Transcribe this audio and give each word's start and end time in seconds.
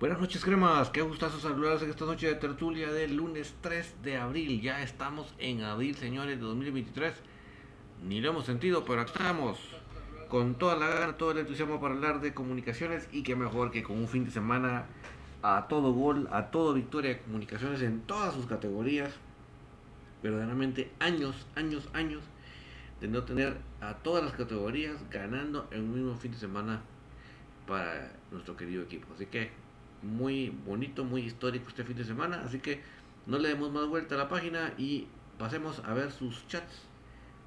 Buenas 0.00 0.20
noches, 0.20 0.44
cremas. 0.44 0.90
Qué 0.90 1.02
gustazo 1.02 1.40
saludarlos 1.40 1.82
en 1.82 1.90
esta 1.90 2.04
noche 2.04 2.28
de 2.28 2.36
tertulia 2.36 2.92
del 2.92 3.16
lunes 3.16 3.56
3 3.62 3.96
de 4.04 4.16
abril. 4.16 4.60
Ya 4.60 4.80
estamos 4.80 5.34
en 5.38 5.64
abril, 5.64 5.96
señores, 5.96 6.38
de 6.38 6.44
2023. 6.46 7.14
Ni 8.06 8.20
lo 8.20 8.30
hemos 8.30 8.46
sentido, 8.46 8.84
pero 8.84 9.00
aquí 9.00 9.10
estamos. 9.12 9.58
Con 10.28 10.54
toda 10.54 10.76
la 10.76 10.86
gana, 10.86 11.16
todo 11.16 11.32
el 11.32 11.38
entusiasmo 11.38 11.80
para 11.80 11.94
hablar 11.94 12.20
de 12.20 12.32
comunicaciones. 12.32 13.08
Y 13.10 13.24
qué 13.24 13.34
mejor 13.34 13.72
que 13.72 13.82
con 13.82 13.98
un 13.98 14.06
fin 14.06 14.24
de 14.24 14.30
semana 14.30 14.86
a 15.42 15.66
todo 15.66 15.92
gol, 15.92 16.28
a 16.30 16.52
todo 16.52 16.74
victoria 16.74 17.14
de 17.14 17.18
comunicaciones 17.18 17.82
en 17.82 18.02
todas 18.02 18.34
sus 18.34 18.46
categorías. 18.46 19.12
Verdaderamente 20.22 20.92
años, 21.00 21.48
años, 21.56 21.88
años 21.92 22.22
de 23.00 23.08
no 23.08 23.24
tener 23.24 23.56
a 23.80 23.94
todas 23.94 24.22
las 24.22 24.34
categorías 24.34 24.94
ganando 25.10 25.66
en 25.72 25.80
un 25.80 25.94
mismo 25.94 26.14
fin 26.14 26.30
de 26.30 26.38
semana 26.38 26.82
para 27.66 28.12
nuestro 28.30 28.56
querido 28.56 28.84
equipo. 28.84 29.12
Así 29.12 29.26
que 29.26 29.66
muy 30.02 30.50
bonito, 30.66 31.04
muy 31.04 31.22
histórico 31.22 31.68
este 31.68 31.84
fin 31.84 31.96
de 31.96 32.04
semana. 32.04 32.42
Así 32.44 32.58
que 32.60 32.82
no 33.26 33.38
le 33.38 33.48
demos 33.48 33.72
más 33.72 33.86
vuelta 33.86 34.14
a 34.14 34.18
la 34.18 34.28
página 34.28 34.72
y 34.78 35.06
pasemos 35.38 35.80
a 35.84 35.94
ver 35.94 36.12
sus 36.12 36.46
chats, 36.48 36.82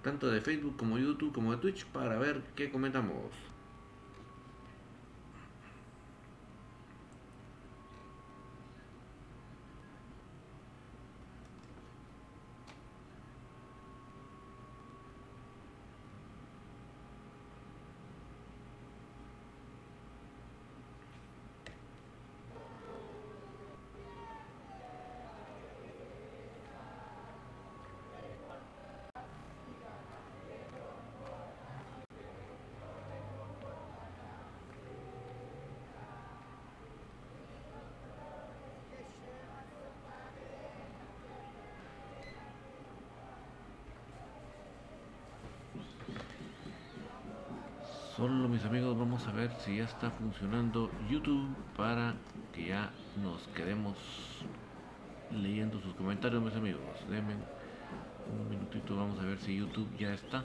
tanto 0.03 0.27
de 0.27 0.41
Facebook 0.41 0.77
como 0.77 0.97
YouTube 0.97 1.33
como 1.33 1.51
de 1.51 1.57
Twitch, 1.57 1.85
para 1.85 2.17
ver 2.17 2.41
qué 2.55 2.71
comentamos. 2.71 3.31
Solo 48.21 48.47
mis 48.47 48.63
amigos 48.65 48.90
vamos 49.01 49.27
a 49.27 49.31
ver 49.31 49.49
si 49.65 49.77
ya 49.77 49.85
está 49.85 50.11
funcionando 50.11 50.91
YouTube 51.09 51.49
para 51.75 52.13
que 52.53 52.67
ya 52.67 52.91
nos 53.23 53.41
quedemos 53.47 53.97
leyendo 55.31 55.81
sus 55.81 55.95
comentarios 55.95 56.43
mis 56.43 56.53
amigos. 56.53 56.83
Denme 57.09 57.33
un 57.33 58.47
minutito, 58.47 58.95
vamos 58.95 59.19
a 59.19 59.23
ver 59.23 59.39
si 59.39 59.57
YouTube 59.57 59.89
ya 59.97 60.13
está. 60.13 60.43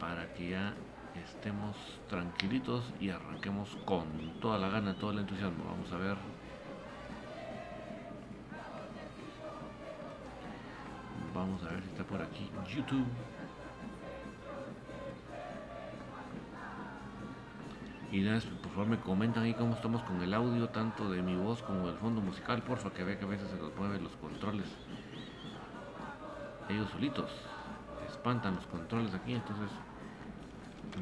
Para 0.00 0.32
que 0.32 0.52
ya 0.52 0.72
estemos 1.26 1.76
tranquilitos 2.08 2.82
y 2.98 3.10
arranquemos 3.10 3.68
con 3.84 4.06
toda 4.40 4.58
la 4.58 4.70
gana, 4.70 4.94
todo 4.94 5.10
el 5.10 5.18
entusiasmo. 5.18 5.64
Vamos 5.66 5.92
a 5.92 5.98
ver. 5.98 6.16
Vamos 11.34 11.62
a 11.62 11.68
ver 11.68 11.82
si 11.82 11.88
está 11.90 12.04
por 12.04 12.22
aquí 12.22 12.50
YouTube. 12.74 13.06
Y 18.14 18.22
por 18.22 18.70
favor 18.70 18.86
me 18.86 19.00
comentan 19.00 19.42
ahí 19.42 19.54
cómo 19.54 19.74
estamos 19.74 20.00
con 20.04 20.22
el 20.22 20.32
audio, 20.34 20.68
tanto 20.68 21.10
de 21.10 21.20
mi 21.20 21.34
voz 21.34 21.60
como 21.62 21.88
del 21.88 21.96
fondo 21.96 22.20
musical, 22.20 22.62
porfa, 22.62 22.92
que 22.92 23.02
vea 23.02 23.18
que 23.18 23.24
a 23.24 23.28
veces 23.28 23.50
se 23.50 23.56
nos 23.56 23.74
mueven 23.74 24.04
los 24.04 24.12
controles. 24.14 24.66
Ellos 26.68 26.88
solitos 26.90 27.28
espantan 28.06 28.54
los 28.54 28.66
controles 28.66 29.12
aquí, 29.14 29.34
entonces 29.34 29.68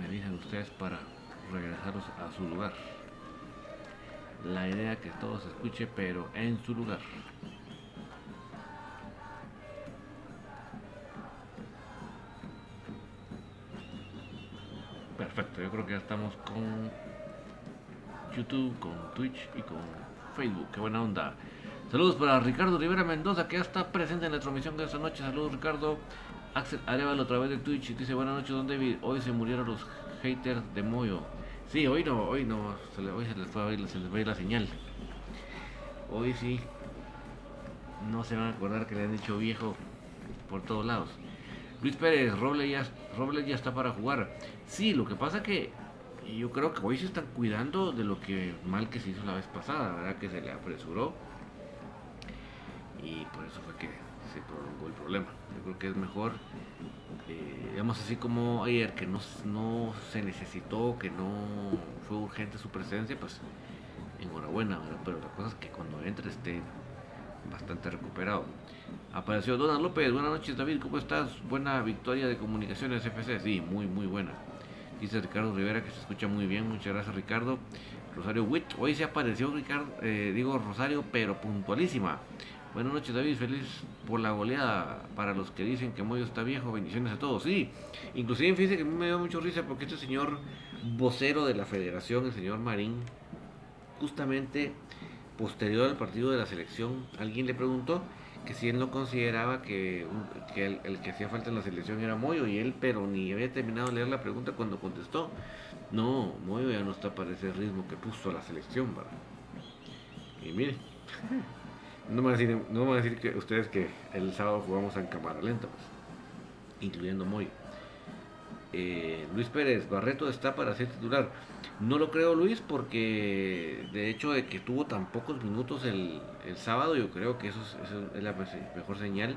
me 0.00 0.08
dicen 0.08 0.36
ustedes 0.36 0.70
para 0.70 1.00
regresarlos 1.52 2.04
a 2.18 2.34
su 2.34 2.48
lugar. 2.48 2.72
La 4.46 4.66
idea 4.70 4.98
que 4.98 5.10
todo 5.20 5.38
se 5.38 5.48
escuche, 5.48 5.86
pero 5.86 6.30
en 6.32 6.64
su 6.64 6.74
lugar. 6.74 7.00
YouTube, 18.36 18.78
con 18.78 18.92
Twitch 19.14 19.48
y 19.56 19.62
con 19.62 19.78
Facebook. 20.36 20.66
Qué 20.72 20.80
buena 20.80 21.02
onda. 21.02 21.34
Saludos 21.90 22.16
para 22.16 22.40
Ricardo 22.40 22.78
Rivera 22.78 23.04
Mendoza, 23.04 23.46
que 23.48 23.56
ya 23.56 23.62
está 23.62 23.92
presente 23.92 24.26
en 24.26 24.32
la 24.32 24.40
transmisión 24.40 24.76
de 24.76 24.84
esta 24.84 24.98
noche. 24.98 25.22
Saludos, 25.22 25.52
Ricardo. 25.52 25.98
Axel 26.54 26.80
Arevalo, 26.86 27.22
otra 27.22 27.38
vez 27.38 27.50
de 27.50 27.58
Twitch. 27.58 27.96
Dice: 27.96 28.14
Buenas 28.14 28.34
noches, 28.34 28.50
don 28.50 28.66
David. 28.66 28.96
Hoy 29.02 29.20
se 29.20 29.32
murieron 29.32 29.66
los 29.66 29.86
haters 30.22 30.62
de 30.74 30.82
Moyo. 30.82 31.20
Sí, 31.68 31.86
hoy 31.86 32.04
no, 32.04 32.24
hoy 32.24 32.44
no. 32.44 32.74
hoy 33.14 33.26
se 33.26 33.34
les 33.34 33.48
fue 33.48 33.62
a 33.62 33.72
ir, 33.72 33.86
se 33.88 33.98
les 33.98 34.12
a 34.12 34.30
la 34.30 34.34
señal. 34.34 34.68
Hoy 36.10 36.32
sí. 36.34 36.60
No 38.10 38.24
se 38.24 38.36
van 38.36 38.46
a 38.46 38.50
acordar 38.50 38.86
que 38.86 38.94
le 38.94 39.04
han 39.04 39.12
dicho 39.12 39.38
viejo 39.38 39.74
por 40.50 40.62
todos 40.62 40.84
lados. 40.84 41.08
Luis 41.82 41.96
Pérez, 41.96 42.38
Robles 42.38 42.70
ya, 42.70 42.84
Robles 43.16 43.46
ya 43.46 43.54
está 43.54 43.72
para 43.74 43.90
jugar. 43.90 44.36
Sí, 44.66 44.92
lo 44.94 45.04
que 45.04 45.14
pasa 45.14 45.42
que 45.42 45.70
yo 46.26 46.50
creo 46.50 46.72
que 46.72 46.80
hoy 46.84 46.98
se 46.98 47.06
están 47.06 47.26
cuidando 47.34 47.92
de 47.92 48.04
lo 48.04 48.20
que 48.20 48.54
mal 48.66 48.88
que 48.88 49.00
se 49.00 49.10
hizo 49.10 49.24
la 49.24 49.34
vez 49.34 49.46
pasada, 49.46 49.94
¿verdad? 49.94 50.16
Que 50.16 50.28
se 50.28 50.40
le 50.40 50.52
apresuró. 50.52 51.12
Y 53.02 53.24
por 53.26 53.44
eso 53.44 53.60
fue 53.62 53.74
que 53.76 53.88
se 54.32 54.40
prolongó 54.42 54.86
el 54.86 54.92
problema. 54.92 55.26
Yo 55.56 55.62
creo 55.64 55.78
que 55.78 55.88
es 55.88 55.96
mejor, 55.96 56.32
eh, 57.28 57.68
digamos 57.72 58.00
así 58.00 58.16
como 58.16 58.64
ayer, 58.64 58.94
que 58.94 59.06
no, 59.06 59.20
no 59.44 59.92
se 60.10 60.22
necesitó, 60.22 60.96
que 60.98 61.10
no 61.10 61.78
fue 62.08 62.16
urgente 62.16 62.58
su 62.58 62.68
presencia, 62.68 63.18
pues 63.18 63.40
enhorabuena. 64.20 64.80
Pero 65.04 65.18
la 65.18 65.28
cosa 65.28 65.48
es 65.48 65.54
que 65.56 65.68
cuando 65.68 66.02
entre 66.02 66.30
esté 66.30 66.62
bastante 67.50 67.90
recuperado. 67.90 68.44
Apareció 69.12 69.56
Donald 69.56 69.82
López. 69.82 70.12
Buenas 70.12 70.30
noches, 70.30 70.56
David. 70.56 70.80
¿Cómo 70.80 70.98
estás? 70.98 71.30
Buena 71.48 71.82
victoria 71.82 72.26
de 72.26 72.36
Comunicaciones 72.36 73.04
FC. 73.04 73.40
Sí, 73.40 73.60
muy, 73.60 73.86
muy 73.86 74.06
buena. 74.06 74.32
Dice 75.02 75.20
Ricardo 75.20 75.52
Rivera 75.52 75.82
que 75.82 75.90
se 75.90 75.98
escucha 75.98 76.28
muy 76.28 76.46
bien. 76.46 76.68
Muchas 76.68 76.94
gracias, 76.94 77.12
Ricardo. 77.12 77.58
Rosario 78.14 78.44
Witt. 78.44 78.66
Hoy 78.78 78.94
se 78.94 79.02
apareció, 79.02 79.52
Ricardo, 79.52 79.86
eh, 80.00 80.30
digo 80.32 80.56
Rosario, 80.58 81.02
pero 81.10 81.40
puntualísima. 81.40 82.20
Buenas 82.72 82.92
noches, 82.92 83.12
David. 83.12 83.34
Feliz 83.34 83.64
por 84.06 84.20
la 84.20 84.30
goleada. 84.30 85.02
Para 85.16 85.34
los 85.34 85.50
que 85.50 85.64
dicen 85.64 85.92
que 85.92 86.04
Moyo 86.04 86.22
está 86.22 86.44
viejo, 86.44 86.70
bendiciones 86.70 87.12
a 87.12 87.18
todos. 87.18 87.42
Sí, 87.42 87.68
inclusive 88.14 88.54
fíjese 88.54 88.76
que 88.76 88.84
me 88.84 89.06
dio 89.06 89.18
mucho 89.18 89.40
risa 89.40 89.64
porque 89.64 89.86
este 89.86 89.96
señor 89.96 90.38
vocero 90.96 91.46
de 91.46 91.54
la 91.54 91.64
federación, 91.64 92.26
el 92.26 92.32
señor 92.32 92.60
Marín, 92.60 93.00
justamente 93.98 94.72
posterior 95.36 95.88
al 95.88 95.96
partido 95.96 96.30
de 96.30 96.38
la 96.38 96.46
selección, 96.46 97.08
alguien 97.18 97.46
le 97.46 97.54
preguntó 97.54 98.02
que 98.44 98.54
si 98.54 98.68
él 98.68 98.78
no 98.78 98.90
consideraba 98.90 99.62
que, 99.62 100.06
el, 100.56 101.00
que 101.00 101.10
hacía 101.10 101.28
falta 101.28 101.50
en 101.50 101.56
la 101.56 101.62
selección 101.62 102.00
era 102.00 102.16
Moyo 102.16 102.46
y 102.46 102.58
él, 102.58 102.74
pero 102.80 103.06
ni 103.06 103.32
había 103.32 103.52
terminado 103.52 103.88
de 103.88 103.94
leer 103.94 104.08
la 104.08 104.20
pregunta 104.20 104.52
cuando 104.52 104.80
contestó. 104.80 105.30
No, 105.90 106.34
Moyo 106.46 106.70
ya 106.70 106.80
no 106.82 106.92
está 106.92 107.14
para 107.14 107.30
ese 107.30 107.52
ritmo 107.52 107.86
que 107.88 107.96
puso 107.96 108.32
la 108.32 108.42
selección, 108.42 108.94
¿verdad? 108.94 109.10
Y 110.44 110.52
mire, 110.52 110.76
no 112.08 112.16
me 112.16 112.30
van 112.30 112.34
a 112.34 112.38
decir, 112.38 112.64
no 112.70 112.84
me 112.84 112.92
a 112.92 112.96
decir 112.96 113.18
que 113.18 113.36
ustedes 113.36 113.68
que 113.68 113.88
el 114.12 114.32
sábado 114.32 114.60
jugamos 114.60 114.96
en 114.96 115.06
cámara 115.06 115.40
lenta, 115.40 115.68
pues, 115.68 115.82
incluyendo 116.80 117.24
Moyo. 117.24 117.61
Eh, 118.72 119.26
Luis 119.34 119.48
Pérez, 119.48 119.88
Barreto 119.88 120.28
está 120.28 120.54
para 120.54 120.74
ser 120.74 120.88
titular. 120.88 121.30
No 121.80 121.98
lo 121.98 122.10
creo 122.10 122.34
Luis 122.34 122.60
porque 122.60 123.86
de 123.92 124.08
hecho 124.08 124.32
de 124.32 124.46
que 124.46 124.60
tuvo 124.60 124.86
tan 124.86 125.06
pocos 125.06 125.42
minutos 125.42 125.84
el, 125.84 126.20
sábado 126.56 126.96
yo 126.96 127.10
creo 127.10 127.38
que 127.38 127.48
eso 127.48 127.60
es, 128.14 128.22
la 128.22 128.32
mejor 128.32 128.98
señal 128.98 129.36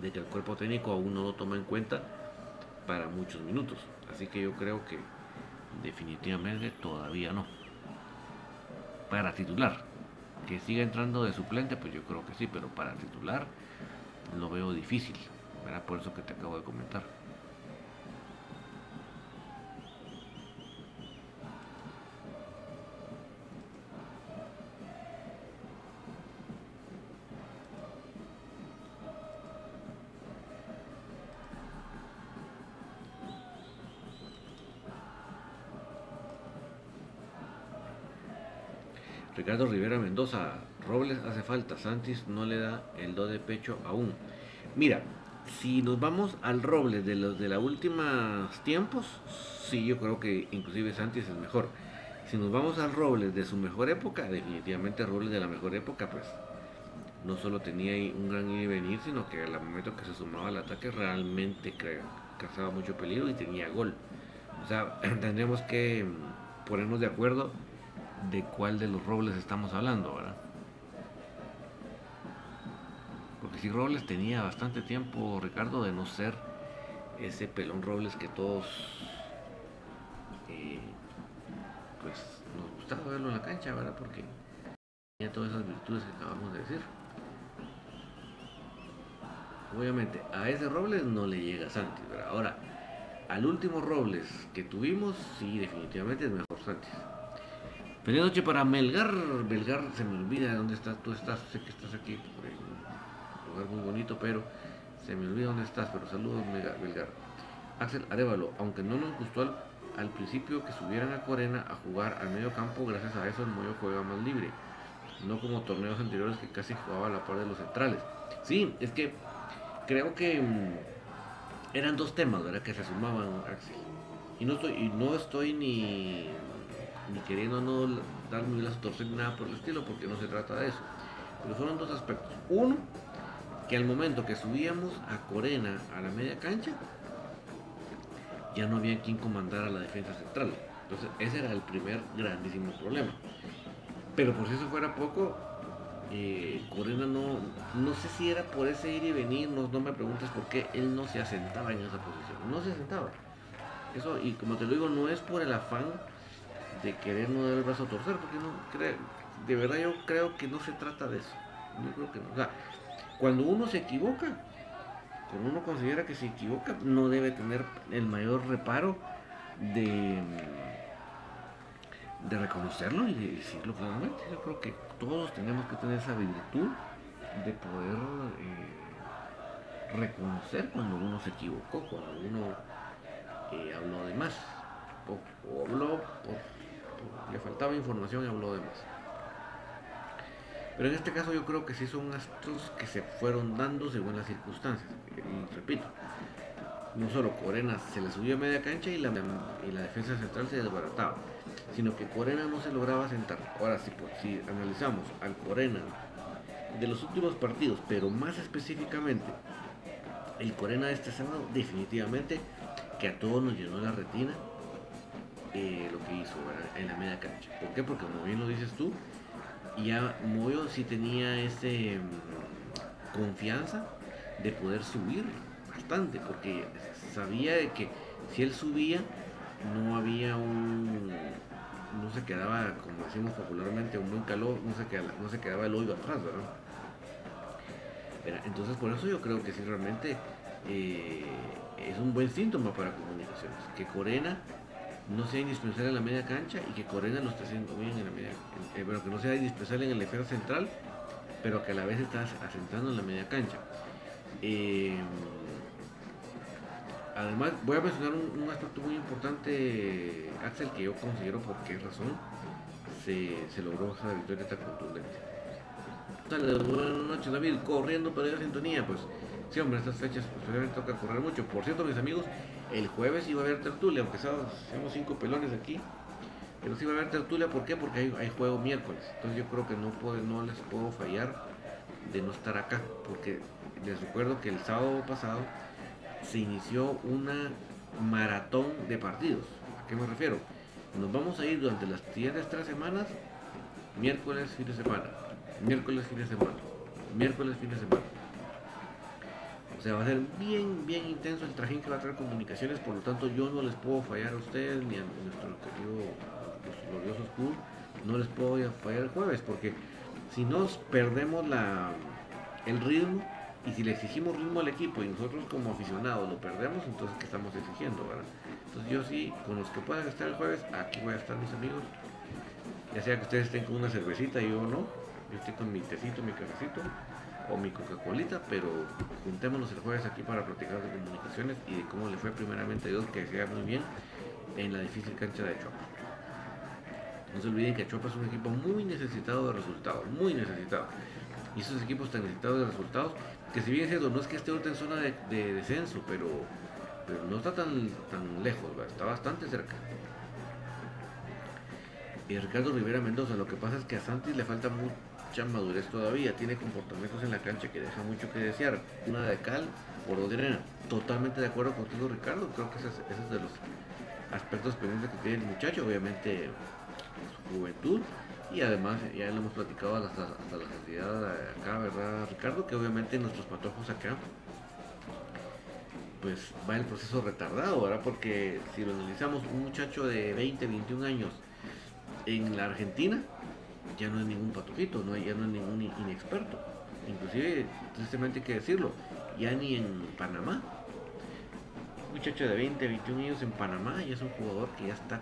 de 0.00 0.12
que 0.12 0.18
el 0.18 0.24
cuerpo 0.26 0.56
técnico 0.56 0.92
aún 0.92 1.14
no 1.14 1.22
lo 1.22 1.34
toma 1.34 1.56
en 1.56 1.64
cuenta 1.64 2.02
para 2.86 3.08
muchos 3.08 3.40
minutos. 3.42 3.78
Así 4.10 4.26
que 4.28 4.40
yo 4.40 4.52
creo 4.52 4.84
que 4.86 4.98
definitivamente 5.82 6.70
todavía 6.70 7.32
no. 7.32 7.44
Para 9.10 9.34
titular, 9.34 9.84
que 10.46 10.58
siga 10.58 10.82
entrando 10.82 11.24
de 11.24 11.32
suplente, 11.32 11.76
pues 11.76 11.92
yo 11.92 12.02
creo 12.02 12.24
que 12.24 12.34
sí, 12.34 12.46
pero 12.46 12.68
para 12.68 12.94
titular 12.94 13.46
lo 14.38 14.48
veo 14.48 14.72
difícil. 14.72 15.16
Por 15.86 15.98
eso 15.98 16.14
que 16.14 16.22
te 16.22 16.32
acabo 16.32 16.56
de 16.56 16.64
comentar. 16.64 17.15
Ricardo 39.56 39.72
Rivera 39.72 39.98
Mendoza, 39.98 40.52
Robles 40.86 41.16
hace 41.24 41.42
falta, 41.42 41.78
Santis 41.78 42.28
no 42.28 42.44
le 42.44 42.58
da 42.58 42.82
el 42.98 43.14
do 43.14 43.26
de 43.26 43.38
pecho 43.38 43.78
aún. 43.86 44.12
Mira, 44.74 45.00
si 45.46 45.80
nos 45.80 45.98
vamos 45.98 46.36
al 46.42 46.62
Robles 46.62 47.06
de 47.06 47.14
los 47.14 47.38
de 47.38 47.48
los 47.48 47.64
últimos 47.64 48.50
tiempos, 48.64 49.06
sí, 49.70 49.86
yo 49.86 49.96
creo 49.96 50.20
que 50.20 50.46
inclusive 50.50 50.92
Santis 50.92 51.26
es 51.30 51.36
mejor. 51.38 51.70
Si 52.30 52.36
nos 52.36 52.52
vamos 52.52 52.78
al 52.78 52.92
Robles 52.92 53.34
de 53.34 53.46
su 53.46 53.56
mejor 53.56 53.88
época, 53.88 54.24
definitivamente 54.24 55.06
Robles 55.06 55.30
de 55.30 55.40
la 55.40 55.46
mejor 55.46 55.74
época, 55.74 56.10
pues 56.10 56.26
no 57.24 57.38
solo 57.38 57.60
tenía 57.60 57.94
un 58.14 58.28
gran 58.28 58.50
ir 58.50 58.64
y 58.64 58.66
venir, 58.66 59.00
sino 59.02 59.26
que 59.30 59.42
al 59.42 59.52
momento 59.52 59.96
que 59.96 60.04
se 60.04 60.12
sumaba 60.12 60.48
al 60.48 60.58
ataque 60.58 60.90
realmente 60.90 61.72
causaba 62.36 62.68
mucho 62.68 62.94
peligro 62.94 63.30
y 63.30 63.32
tenía 63.32 63.70
gol. 63.70 63.94
O 64.62 64.68
sea, 64.68 65.00
tendríamos 65.22 65.62
que 65.62 66.04
mm, 66.04 66.66
ponernos 66.66 67.00
de 67.00 67.06
acuerdo 67.06 67.52
de 68.30 68.42
cuál 68.42 68.78
de 68.78 68.88
los 68.88 69.04
Robles 69.06 69.36
estamos 69.36 69.72
hablando, 69.72 70.14
¿verdad? 70.14 70.36
Porque 73.40 73.58
si 73.58 73.68
Robles 73.68 74.04
tenía 74.06 74.42
bastante 74.42 74.82
tiempo, 74.82 75.38
Ricardo, 75.40 75.82
de 75.82 75.92
no 75.92 76.06
ser 76.06 76.34
ese 77.20 77.46
pelón 77.46 77.82
Robles 77.82 78.16
que 78.16 78.28
todos, 78.28 78.66
eh, 80.48 80.80
pues, 82.02 82.42
nos 82.56 82.70
gustaba 82.72 83.12
verlo 83.12 83.28
en 83.28 83.34
la 83.34 83.42
cancha, 83.42 83.74
¿verdad? 83.74 83.94
Porque 83.96 84.24
tenía 85.18 85.32
todas 85.32 85.50
esas 85.50 85.66
virtudes 85.66 86.02
que 86.04 86.16
acabamos 86.16 86.52
de 86.52 86.58
decir. 86.58 86.80
Obviamente, 89.76 90.22
a 90.32 90.48
ese 90.48 90.68
Robles 90.68 91.04
no 91.04 91.26
le 91.26 91.40
llega 91.40 91.68
Santi, 91.68 92.02
¿verdad? 92.10 92.28
Ahora, 92.28 92.56
al 93.28 93.44
último 93.44 93.80
Robles 93.80 94.48
que 94.54 94.62
tuvimos, 94.62 95.16
sí, 95.38 95.58
definitivamente 95.58 96.24
es 96.24 96.30
mejor 96.30 96.58
Santi. 96.64 96.88
Feliz 98.06 98.22
noche 98.22 98.40
para 98.40 98.64
Melgar. 98.64 99.12
Melgar, 99.12 99.82
se 99.96 100.04
me 100.04 100.16
olvida 100.16 100.54
dónde 100.54 100.74
estás. 100.74 100.96
Tú 101.02 101.10
estás, 101.10 101.40
sé 101.50 101.60
que 101.60 101.70
estás 101.70 101.92
aquí, 101.92 102.14
un 102.14 103.52
lugar 103.52 103.68
muy 103.68 103.82
bonito, 103.82 104.16
pero 104.20 104.44
se 105.04 105.16
me 105.16 105.26
olvida 105.26 105.46
dónde 105.46 105.64
estás. 105.64 105.88
Pero 105.92 106.06
saludos, 106.06 106.40
Melgar. 106.46 107.08
Axel 107.80 108.06
Arevalo, 108.08 108.52
aunque 108.60 108.84
no 108.84 108.96
nos 108.96 109.18
gustó 109.18 109.52
al, 109.96 110.08
principio 110.10 110.64
que 110.64 110.72
subieran 110.74 111.12
a 111.14 111.24
Corena 111.24 111.64
a 111.68 111.74
jugar 111.74 112.18
al 112.20 112.30
medio 112.30 112.52
campo, 112.54 112.86
gracias 112.86 113.16
a 113.16 113.26
eso 113.26 113.42
el 113.42 113.48
Moyo 113.48 113.74
juega 113.80 114.00
más 114.04 114.22
libre. 114.22 114.50
No 115.26 115.40
como 115.40 115.62
torneos 115.62 115.98
anteriores 115.98 116.36
que 116.36 116.48
casi 116.50 116.74
jugaba 116.74 117.08
a 117.08 117.10
la 117.10 117.24
par 117.24 117.38
de 117.38 117.46
los 117.46 117.58
centrales. 117.58 117.98
Sí, 118.44 118.72
es 118.78 118.92
que 118.92 119.14
creo 119.88 120.14
que 120.14 120.40
mm, 120.40 121.76
eran 121.76 121.96
dos 121.96 122.14
temas, 122.14 122.44
¿verdad? 122.44 122.62
Que 122.62 122.72
se 122.72 122.84
sumaban, 122.84 123.42
Axel. 123.52 123.74
Y 124.38 124.44
no 124.44 124.52
estoy, 124.52 124.74
y 124.74 124.90
no 124.90 125.16
estoy 125.16 125.54
ni 125.54 126.28
ni 127.12 127.20
queriendo 127.20 127.60
no 127.60 128.00
darme 128.30 128.62
las 128.62 128.80
torcer 128.80 129.06
ni 129.06 129.16
nada 129.16 129.36
por 129.36 129.48
el 129.48 129.54
estilo, 129.54 129.84
porque 129.84 130.06
no 130.06 130.18
se 130.18 130.26
trata 130.26 130.56
de 130.56 130.68
eso. 130.68 130.78
Pero 131.42 131.54
fueron 131.54 131.78
dos 131.78 131.90
aspectos. 131.90 132.32
Uno, 132.48 132.76
que 133.68 133.76
al 133.76 133.84
momento 133.84 134.24
que 134.24 134.34
subíamos 134.34 134.92
a 135.08 135.18
Corena 135.32 135.78
a 135.96 136.00
la 136.00 136.10
media 136.10 136.38
cancha, 136.38 136.72
ya 138.54 138.66
no 138.66 138.76
había 138.76 139.00
quien 139.00 139.18
comandara 139.18 139.70
la 139.70 139.80
defensa 139.80 140.14
central. 140.14 140.52
Entonces, 140.84 141.10
ese 141.18 141.38
era 141.40 141.52
el 141.52 141.60
primer 141.60 142.00
grandísimo 142.16 142.72
problema. 142.72 143.12
Pero 144.14 144.32
por 144.32 144.48
si 144.48 144.54
eso 144.54 144.68
fuera 144.68 144.94
poco, 144.94 145.36
eh, 146.10 146.62
Corena 146.74 147.06
no, 147.06 147.38
no 147.74 147.94
sé 147.94 148.08
si 148.08 148.30
era 148.30 148.42
por 148.44 148.66
ese 148.66 148.92
ir 148.92 149.04
y 149.04 149.12
venir, 149.12 149.48
no, 149.48 149.68
no 149.68 149.80
me 149.80 149.92
preguntes 149.92 150.30
por 150.30 150.44
qué 150.44 150.68
él 150.72 150.94
no 150.94 151.06
se 151.06 151.20
asentaba 151.20 151.72
en 151.72 151.80
esa 151.80 151.98
posición. 151.98 152.50
No 152.50 152.62
se 152.62 152.72
asentaba. 152.72 153.10
Eso, 153.94 154.18
y 154.18 154.32
como 154.32 154.56
te 154.56 154.64
lo 154.64 154.72
digo, 154.72 154.88
no 154.88 155.08
es 155.08 155.20
por 155.20 155.42
el 155.42 155.52
afán 155.52 155.84
de 156.82 156.94
querer 156.96 157.28
no 157.28 157.46
dar 157.48 157.58
el 157.58 157.64
brazo 157.64 157.84
a 157.84 157.88
torcer, 157.88 158.16
porque 158.16 158.36
no 158.38 158.50
creo, 158.72 158.96
de 159.46 159.56
verdad 159.56 159.78
yo 159.78 159.92
creo 160.06 160.36
que 160.36 160.48
no 160.48 160.60
se 160.60 160.72
trata 160.72 161.06
de 161.06 161.18
eso. 161.18 161.34
Yo 161.84 161.92
creo 161.92 162.12
que 162.12 162.20
no. 162.20 162.30
O 162.32 162.34
sea, 162.34 162.50
cuando 163.18 163.44
uno 163.44 163.66
se 163.66 163.78
equivoca, 163.78 164.36
cuando 165.30 165.50
uno 165.50 165.62
considera 165.62 166.06
que 166.06 166.14
se 166.14 166.26
equivoca, 166.26 166.76
no 166.82 167.08
debe 167.08 167.30
tener 167.30 167.64
el 167.90 168.06
mayor 168.06 168.46
reparo 168.46 168.96
de, 169.60 170.22
de 172.28 172.38
reconocerlo 172.38 173.08
y 173.08 173.14
de 173.14 173.36
decirlo 173.36 173.74
claramente. 173.74 174.24
Yo 174.30 174.40
creo 174.40 174.60
que 174.60 174.74
todos 174.98 175.32
tenemos 175.34 175.64
que 175.66 175.76
tener 175.76 175.98
esa 175.98 176.14
virtud 176.14 176.68
de 177.44 177.52
poder 177.52 177.98
eh, 178.38 178.86
reconocer 179.94 180.70
cuando 180.70 180.96
uno 180.96 181.20
se 181.20 181.30
equivocó, 181.30 181.82
cuando 181.88 182.12
uno 182.12 182.54
eh, 183.52 183.74
habló 183.74 184.06
de 184.06 184.14
más 184.14 184.34
o, 185.08 185.64
habló 185.64 186.00
le 187.32 187.38
faltaba 187.38 187.74
información 187.74 188.24
y 188.24 188.28
habló 188.28 188.54
de 188.54 188.60
más. 188.60 188.84
Pero 190.76 190.88
en 190.90 190.94
este 190.94 191.12
caso 191.12 191.32
yo 191.32 191.44
creo 191.44 191.64
que 191.64 191.74
sí 191.74 191.86
son 191.86 192.12
actos 192.12 192.70
que 192.78 192.86
se 192.86 193.02
fueron 193.02 193.56
dando 193.56 193.90
según 193.90 194.16
las 194.16 194.26
circunstancias. 194.26 194.88
Repito, 195.54 195.86
no 196.96 197.08
solo 197.10 197.34
Corena 197.36 197.78
se 197.78 198.00
le 198.00 198.10
subió 198.10 198.34
a 198.34 198.38
media 198.38 198.62
cancha 198.62 198.90
y 198.90 198.98
la, 198.98 199.10
y 199.66 199.72
la 199.72 199.80
defensa 199.80 200.16
central 200.18 200.48
se 200.48 200.56
desbarataba, 200.56 201.16
sino 201.74 201.96
que 201.96 202.06
Corena 202.06 202.44
no 202.44 202.60
se 202.60 202.72
lograba 202.72 203.08
sentar. 203.08 203.38
Ahora, 203.58 203.78
si, 203.78 203.90
si 204.20 204.40
analizamos 204.48 205.04
al 205.20 205.34
Corena 205.36 205.80
de 206.78 206.86
los 206.86 207.02
últimos 207.02 207.34
partidos, 207.36 207.78
pero 207.88 208.10
más 208.10 208.36
específicamente 208.38 209.24
el 210.38 210.52
Corena 210.52 210.88
de 210.88 210.92
este 210.92 211.10
sábado, 211.10 211.48
definitivamente 211.54 212.38
que 213.00 213.08
a 213.08 213.18
todos 213.18 213.42
nos 213.42 213.54
llenó 213.54 213.78
la 213.78 213.92
retina 213.92 214.34
eh, 215.56 215.88
lo 215.90 216.04
que 216.04 216.14
hizo 216.14 216.34
en 216.76 216.86
la 216.86 216.96
media 216.96 217.18
cancha. 217.18 217.48
¿Por 217.58 217.70
qué? 217.70 217.82
Porque 217.82 218.04
como 218.04 218.24
bien 218.24 218.38
lo 218.38 218.46
dices 218.46 218.70
tú, 218.72 218.92
ya 219.82 220.14
Moyo 220.26 220.68
sí 220.68 220.84
tenía 220.84 221.40
ese 221.40 221.98
mm, 221.98 223.16
confianza 223.16 223.86
de 224.42 224.52
poder 224.52 224.84
subir 224.84 225.24
bastante, 225.74 226.20
porque 226.20 226.66
sabía 227.14 227.72
que 227.72 227.88
si 228.34 228.42
él 228.42 228.52
subía 228.52 229.00
no 229.74 229.96
había 229.96 230.36
un 230.36 231.10
no 232.02 232.12
se 232.12 232.22
quedaba, 232.24 232.74
como 232.82 233.06
decimos 233.06 233.32
popularmente, 233.32 233.96
un 233.96 234.10
buen 234.10 234.22
calor, 234.24 234.58
no 234.62 234.74
se 234.74 234.86
quedaba, 234.86 235.08
no 235.22 235.30
se 235.30 235.40
quedaba 235.40 235.64
el 235.64 235.74
hoyo 235.74 235.94
atrás, 235.94 236.18
¿verdad? 236.22 236.50
Entonces 238.44 238.76
por 238.76 238.92
eso 238.92 239.06
yo 239.06 239.22
creo 239.22 239.42
que 239.42 239.52
sí 239.52 239.62
realmente 239.64 240.16
eh, 240.68 241.24
es 241.78 241.96
un 241.96 242.12
buen 242.12 242.28
síntoma 242.28 242.74
para 242.74 242.92
comunicaciones, 242.92 243.56
que 243.74 243.86
Corena 243.86 244.36
no 245.08 245.26
sea 245.26 245.40
indispensable 245.40 245.88
en 245.90 245.94
la 245.94 246.00
media 246.00 246.26
cancha 246.26 246.60
y 246.68 246.72
que 246.72 246.84
Corena 246.84 247.20
lo 247.20 247.30
esté 247.30 247.44
haciendo 247.44 247.76
bien 247.76 247.92
en 247.92 248.04
la 248.04 248.10
media 248.10 248.30
eh, 248.76 248.84
pero 248.86 249.02
que 249.02 249.10
no 249.10 249.20
sea 249.20 249.34
indispensable 249.34 249.86
en 249.86 249.92
el 249.92 249.98
defensa 249.98 250.28
central, 250.28 250.68
pero 251.42 251.64
que 251.64 251.72
a 251.72 251.74
la 251.74 251.84
vez 251.84 252.00
está 252.00 252.26
asentando 252.46 252.90
en 252.90 252.96
la 252.96 253.02
media 253.02 253.28
cancha. 253.28 253.56
Eh, 254.42 254.96
además, 257.16 257.52
voy 257.64 257.76
a 257.76 257.80
mencionar 257.80 258.12
un, 258.12 258.50
aspecto 258.50 258.80
muy 258.80 258.96
importante, 258.96 260.30
Axel, 260.44 260.70
que 260.70 260.82
yo 260.82 260.94
considero 260.94 261.40
por 261.40 261.56
qué 261.64 261.78
razón 261.78 262.12
se, 263.04 263.62
logró 263.62 263.94
esa 263.94 264.12
victoria 264.12 264.46
tan 264.48 264.58
contundente. 264.58 265.16
Buenas 266.28 267.06
noches, 267.06 267.32
David, 267.32 267.54
corriendo 267.64 268.12
para 268.12 268.28
ir 268.28 268.34
a 268.34 268.38
sintonía, 268.38 268.86
pues 268.86 268.98
sí, 269.50 269.60
hombre, 269.60 269.78
estas 269.78 269.96
fechas 269.96 270.24
pues, 270.44 270.74
toca 270.74 270.96
correr 270.98 271.20
mucho. 271.20 271.44
Por 271.44 271.64
cierto, 271.64 271.84
mis 271.84 271.96
amigos, 271.96 272.24
el 272.72 272.88
jueves 272.88 273.28
iba 273.28 273.42
a 273.42 273.44
haber 273.44 273.60
tertulia, 273.60 274.02
aunque 274.02 274.18
seamos 274.18 274.52
cinco 274.92 275.18
pelones 275.18 275.52
aquí. 275.52 275.80
Pero 276.62 276.74
sí 276.74 276.84
iba 276.84 276.94
a 276.94 276.96
haber 276.96 277.10
tertulia, 277.10 277.48
¿por 277.48 277.64
qué? 277.64 277.76
Porque 277.76 278.12
hay, 278.18 278.32
juego 278.36 278.58
miércoles. 278.58 279.02
Entonces 279.16 279.38
yo 279.38 279.44
creo 279.50 279.68
que 279.68 279.76
no, 279.76 279.90
puedo, 279.90 280.16
no 280.22 280.44
les 280.44 280.56
puedo 280.70 280.90
fallar 280.90 281.44
de 282.12 282.22
no 282.22 282.32
estar 282.32 282.56
acá. 282.56 282.80
Porque 283.06 283.40
les 283.84 284.00
recuerdo 284.00 284.40
que 284.40 284.48
el 284.48 284.58
sábado 284.60 285.04
pasado 285.06 285.40
se 286.22 286.38
inició 286.38 286.98
una 287.04 287.50
maratón 288.00 288.66
de 288.88 288.98
partidos. 288.98 289.44
¿A 289.82 289.86
qué 289.86 289.94
me 289.94 290.06
refiero? 290.06 290.38
Nos 290.98 291.12
vamos 291.12 291.38
a 291.38 291.46
ir 291.46 291.60
durante 291.60 291.86
las 291.86 292.00
siguientes 292.14 292.48
tres 292.48 292.66
semanas, 292.66 293.06
miércoles, 294.00 294.50
fin 294.56 294.66
de 294.66 294.72
semana, 294.72 295.04
miércoles, 295.60 296.06
fin 296.06 296.18
de 296.18 296.26
semana, 296.26 296.52
miércoles, 297.14 297.56
fin 297.60 297.70
de 297.70 297.76
semana. 297.76 298.15
O 299.78 299.80
sea, 299.82 299.94
va 299.94 300.02
a 300.02 300.06
ser 300.06 300.20
bien, 300.20 300.86
bien 300.86 301.04
intenso 301.06 301.44
el 301.44 301.54
trajín 301.54 301.82
que 301.82 301.90
va 301.90 301.96
a 301.96 301.98
traer 302.00 302.16
comunicaciones, 302.16 302.80
por 302.80 302.94
lo 302.94 303.02
tanto 303.02 303.28
yo 303.28 303.50
no 303.50 303.60
les 303.62 303.76
puedo 303.76 304.02
fallar 304.02 304.32
a 304.32 304.36
ustedes 304.36 304.82
ni 304.82 304.96
a 304.96 305.04
nuestro 305.04 305.60
querido, 305.60 306.24
los 306.62 306.82
gloriosos 306.82 307.28
School, 307.28 307.62
no 308.02 308.16
les 308.16 308.28
puedo 308.28 308.72
fallar 308.72 309.02
el 309.02 309.08
jueves, 309.10 309.42
porque 309.42 309.78
si 310.28 310.44
nos 310.46 310.78
perdemos 310.78 311.46
la, 311.46 311.94
el 312.64 312.80
ritmo 312.80 313.30
y 313.62 313.74
si 313.74 313.82
le 313.84 313.92
exigimos 313.92 314.36
ritmo 314.36 314.60
al 314.60 314.68
equipo 314.68 315.02
y 315.02 315.08
nosotros 315.08 315.46
como 315.46 315.72
aficionados 315.72 316.28
lo 316.28 316.40
perdemos, 316.40 316.86
entonces 316.86 317.16
¿qué 317.18 317.26
estamos 317.26 317.54
exigiendo? 317.54 318.06
¿verdad? 318.06 318.30
Entonces 318.64 318.90
yo 318.90 319.04
sí, 319.04 319.40
con 319.42 319.56
los 319.56 319.70
que 319.70 319.82
puedan 319.82 320.08
estar 320.08 320.26
el 320.28 320.34
jueves, 320.36 320.66
aquí 320.72 321.00
voy 321.00 321.14
a 321.14 321.16
estar 321.16 321.36
mis 321.36 321.52
amigos, 321.52 321.92
ya 322.90 323.02
sea 323.02 323.16
que 323.16 323.22
ustedes 323.24 323.46
estén 323.46 323.64
con 323.64 323.76
una 323.76 323.90
cervecita 323.90 324.42
y 324.42 324.50
yo 324.50 324.66
no, 324.66 325.05
yo 325.30 325.38
estoy 325.38 325.54
con 325.54 325.72
mi 325.72 325.80
tecito, 325.80 326.22
mi 326.22 326.32
cafecito 326.32 326.80
o 327.48 327.56
mi 327.56 327.70
Coca-Colita, 327.70 328.40
pero 328.48 328.68
juntémonos 329.24 329.70
el 329.72 329.80
jueves 329.80 330.04
aquí 330.04 330.22
para 330.22 330.44
platicar 330.44 330.82
de 330.82 330.88
comunicaciones 330.98 331.56
y 331.68 331.76
de 331.76 331.82
cómo 331.82 332.08
le 332.08 332.16
fue 332.16 332.30
primeramente 332.30 332.88
a 332.88 332.90
Dios, 332.90 333.06
que 333.12 333.26
sea 333.26 333.46
muy 333.46 333.62
bien 333.62 333.82
en 334.56 334.72
la 334.72 334.80
difícil 334.80 335.14
cancha 335.14 335.42
de 335.44 335.54
Chopa. 335.54 335.86
No 337.34 337.42
se 337.42 337.48
olviden 337.48 337.74
que 337.74 337.86
Chopa 337.86 338.08
es 338.08 338.16
un 338.16 338.24
equipo 338.24 338.48
muy 338.50 338.84
necesitado 338.84 339.48
de 339.48 339.52
resultados, 339.54 340.06
muy 340.06 340.34
necesitado. 340.34 340.86
Y 341.54 341.60
esos 341.60 341.82
equipos 341.82 342.06
están 342.06 342.22
necesitados 342.22 342.60
de 342.60 342.66
resultados, 342.66 343.12
que 343.52 343.62
si 343.62 343.70
bien 343.70 343.84
es 343.84 343.90
cierto, 343.90 344.10
no 344.10 344.20
es 344.20 344.26
que 344.26 344.36
esté 344.36 344.50
ahorita 344.50 344.70
en 344.70 344.74
zona 344.74 344.96
de, 344.96 345.54
descenso, 345.54 346.02
pero, 346.06 346.26
pero 347.06 347.24
no 347.24 347.36
está 347.36 347.54
tan, 347.54 347.88
tan 348.10 348.42
lejos, 348.42 348.70
está 348.88 349.04
bastante 349.04 349.48
cerca. 349.48 349.74
Y 352.28 352.38
Ricardo 352.38 352.72
Rivera 352.72 353.00
Mendoza, 353.00 353.36
lo 353.36 353.46
que 353.46 353.54
pasa 353.54 353.76
es 353.76 353.84
que 353.84 353.96
a 353.96 354.00
Santis 354.00 354.36
le 354.36 354.44
falta 354.44 354.68
madurez 355.44 355.86
todavía, 355.86 356.34
tiene 356.36 356.56
comportamientos 356.56 357.22
en 357.22 357.30
la 357.30 357.38
cancha 357.38 357.68
que 357.70 357.80
deja 357.80 358.02
mucho 358.02 358.32
que 358.32 358.38
desear. 358.38 358.80
Una 359.06 359.22
de 359.22 359.38
cal 359.38 359.64
por 360.06 360.16
dos 360.16 360.30
de 360.30 360.36
arena. 360.36 360.60
Totalmente 360.88 361.40
de 361.40 361.48
acuerdo 361.48 361.74
contigo, 361.74 362.08
Ricardo, 362.08 362.48
creo 362.54 362.70
que 362.70 362.78
ese 362.78 362.88
es 362.88 363.30
de 363.30 363.40
los 363.40 363.52
aspectos 364.32 364.74
pendientes 364.76 365.10
que 365.10 365.16
tiene 365.18 365.44
el 365.44 365.50
muchacho, 365.50 365.86
obviamente 365.86 366.48
su 367.50 367.58
juventud 367.58 368.00
y 368.52 368.60
además 368.60 368.98
ya 369.16 369.26
lo 369.30 369.38
hemos 369.38 369.52
platicado 369.52 369.96
hasta, 369.96 370.22
hasta 370.22 370.56
la 370.56 370.64
saciedad 370.78 371.32
acá, 371.60 371.78
¿verdad 371.78 372.28
Ricardo? 372.30 372.66
Que 372.66 372.76
obviamente 372.76 373.18
nuestros 373.18 373.46
patojos 373.46 373.88
acá 373.90 374.16
pues 376.22 376.52
va 376.68 376.76
el 376.76 376.84
proceso 376.84 377.20
retardado, 377.20 377.82
¿verdad? 377.82 378.00
Porque 378.02 378.60
si 378.74 378.84
lo 378.84 378.94
analizamos, 378.94 379.42
un 379.52 379.64
muchacho 379.64 380.06
de 380.06 380.32
20, 380.34 380.66
21 380.66 381.04
años 381.04 381.30
en 382.26 382.56
la 382.56 382.64
Argentina 382.64 383.22
ya 383.98 384.08
no 384.08 384.20
es 384.20 384.26
ningún 384.26 384.50
patojito, 384.50 385.02
no, 385.04 385.16
ya 385.16 385.34
no 385.34 385.44
es 385.44 385.50
ningún 385.50 385.82
inexperto. 385.82 386.58
Inclusive, 387.08 387.66
tristemente 387.94 388.40
hay 388.40 388.44
que 388.44 388.54
decirlo, 388.54 388.92
ya 389.38 389.52
ni 389.52 389.76
en 389.76 390.06
Panamá 390.18 390.62
muchacho 392.16 392.48
de 392.48 392.56
20, 392.56 392.86
21 392.88 393.24
años 393.24 393.42
en 393.42 393.50
Panamá 393.50 394.02
y 394.02 394.12
es 394.12 394.22
un 394.22 394.30
jugador 394.30 394.70
que 394.70 394.86
ya 394.86 394.94
está, 394.94 395.20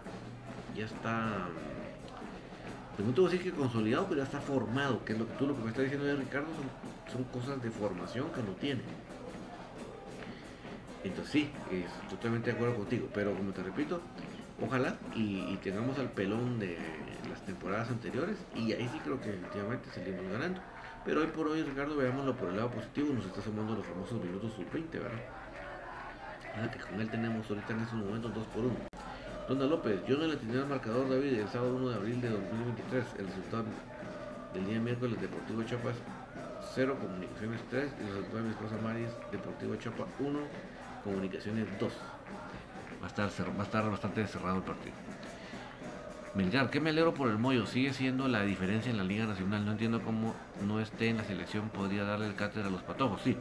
ya 0.76 0.84
está, 0.84 1.48
pues 2.94 3.08
no 3.08 3.12
te 3.12 3.20
voy 3.20 3.30
a 3.30 3.32
decir 3.32 3.52
que 3.52 3.58
consolidado, 3.58 4.06
pero 4.06 4.18
ya 4.18 4.24
está 4.24 4.40
formado, 4.40 5.04
que 5.04 5.12
es 5.14 5.18
lo 5.18 5.26
que 5.26 5.34
tú 5.34 5.48
lo 5.48 5.56
que 5.56 5.62
me 5.62 5.70
estás 5.70 5.82
diciendo 5.84 6.06
de 6.06 6.14
Ricardo 6.14 6.46
son, 7.12 7.24
cosas 7.24 7.60
de 7.60 7.70
formación 7.70 8.30
que 8.30 8.42
no 8.42 8.52
tiene. 8.60 8.82
Entonces 11.02 11.32
sí, 11.32 11.50
es 11.72 12.08
totalmente 12.08 12.50
de 12.50 12.56
acuerdo 12.56 12.76
contigo, 12.76 13.08
pero 13.12 13.34
como 13.34 13.50
te 13.50 13.64
repito, 13.64 14.00
ojalá 14.64 14.96
y, 15.16 15.56
tengamos 15.64 15.98
al 15.98 16.10
pelón 16.10 16.60
de 16.60 16.78
temporadas 17.44 17.88
anteriores 17.90 18.36
y 18.54 18.72
ahí 18.72 18.88
sí 18.92 18.98
creo 19.02 19.20
que 19.20 19.30
efectivamente 19.30 19.88
salimos 19.94 20.26
ganando. 20.30 20.60
Pero 21.04 21.20
hoy 21.20 21.26
por 21.28 21.48
hoy, 21.48 21.62
Ricardo, 21.62 21.96
veámoslo 21.96 22.34
por 22.34 22.48
el 22.48 22.56
lado 22.56 22.70
positivo, 22.70 23.12
nos 23.12 23.26
está 23.26 23.42
sumando 23.42 23.74
los 23.74 23.86
famosos 23.86 24.22
minutos 24.22 24.52
sub-20, 24.54 24.90
¿verdad? 24.92 26.70
que 26.72 26.78
con 26.78 27.00
él 27.00 27.10
tenemos 27.10 27.48
ahorita 27.50 27.72
en 27.72 27.80
estos 27.80 27.98
momentos 27.98 28.34
2 28.34 28.46
por 28.46 28.64
1. 28.64 28.74
Donda 29.48 29.66
López, 29.66 30.00
yo 30.06 30.16
no 30.16 30.26
le 30.26 30.36
tenía 30.36 30.60
el 30.60 30.66
marcador 30.66 31.10
David 31.10 31.40
el 31.40 31.48
sábado 31.48 31.76
1 31.76 31.88
de 31.90 31.94
abril 31.96 32.20
de 32.20 32.30
2023. 32.30 33.04
El 33.18 33.26
resultado 33.26 33.64
del 34.54 34.66
día 34.66 34.80
miércoles 34.80 35.20
Deportivo 35.20 35.62
Chapas 35.64 35.96
0, 36.74 36.96
Comunicaciones 37.00 37.60
3 37.70 37.92
y 37.98 38.02
el 38.02 38.08
resultado 38.08 38.38
de 38.38 38.42
mi 38.44 38.50
esposa 38.50 38.76
Maris 38.82 39.10
Deportivo 39.30 39.76
Chapa 39.76 40.06
1, 40.18 40.38
Comunicaciones 41.02 41.66
2. 41.78 41.92
Va 43.02 43.04
a 43.04 43.08
estar, 43.08 43.28
va 43.58 43.60
a 43.60 43.64
estar 43.64 43.90
bastante 43.90 44.26
cerrado 44.26 44.56
el 44.56 44.62
partido. 44.62 44.94
Melgar, 46.34 46.68
que 46.68 46.80
me 46.80 46.90
alegro 46.90 47.14
por 47.14 47.28
el 47.28 47.38
Moyo, 47.38 47.64
sigue 47.64 47.92
siendo 47.92 48.26
la 48.26 48.42
diferencia 48.42 48.90
en 48.90 48.96
la 48.96 49.04
Liga 49.04 49.24
Nacional. 49.24 49.64
No 49.64 49.70
entiendo 49.70 50.02
cómo 50.02 50.34
no 50.66 50.80
esté 50.80 51.08
en 51.08 51.18
la 51.18 51.24
selección, 51.24 51.68
podría 51.68 52.02
darle 52.02 52.26
el 52.26 52.34
cátedra 52.34 52.66
a 52.66 52.70
los 52.70 52.82
patojos. 52.82 53.20
Sí, 53.22 53.36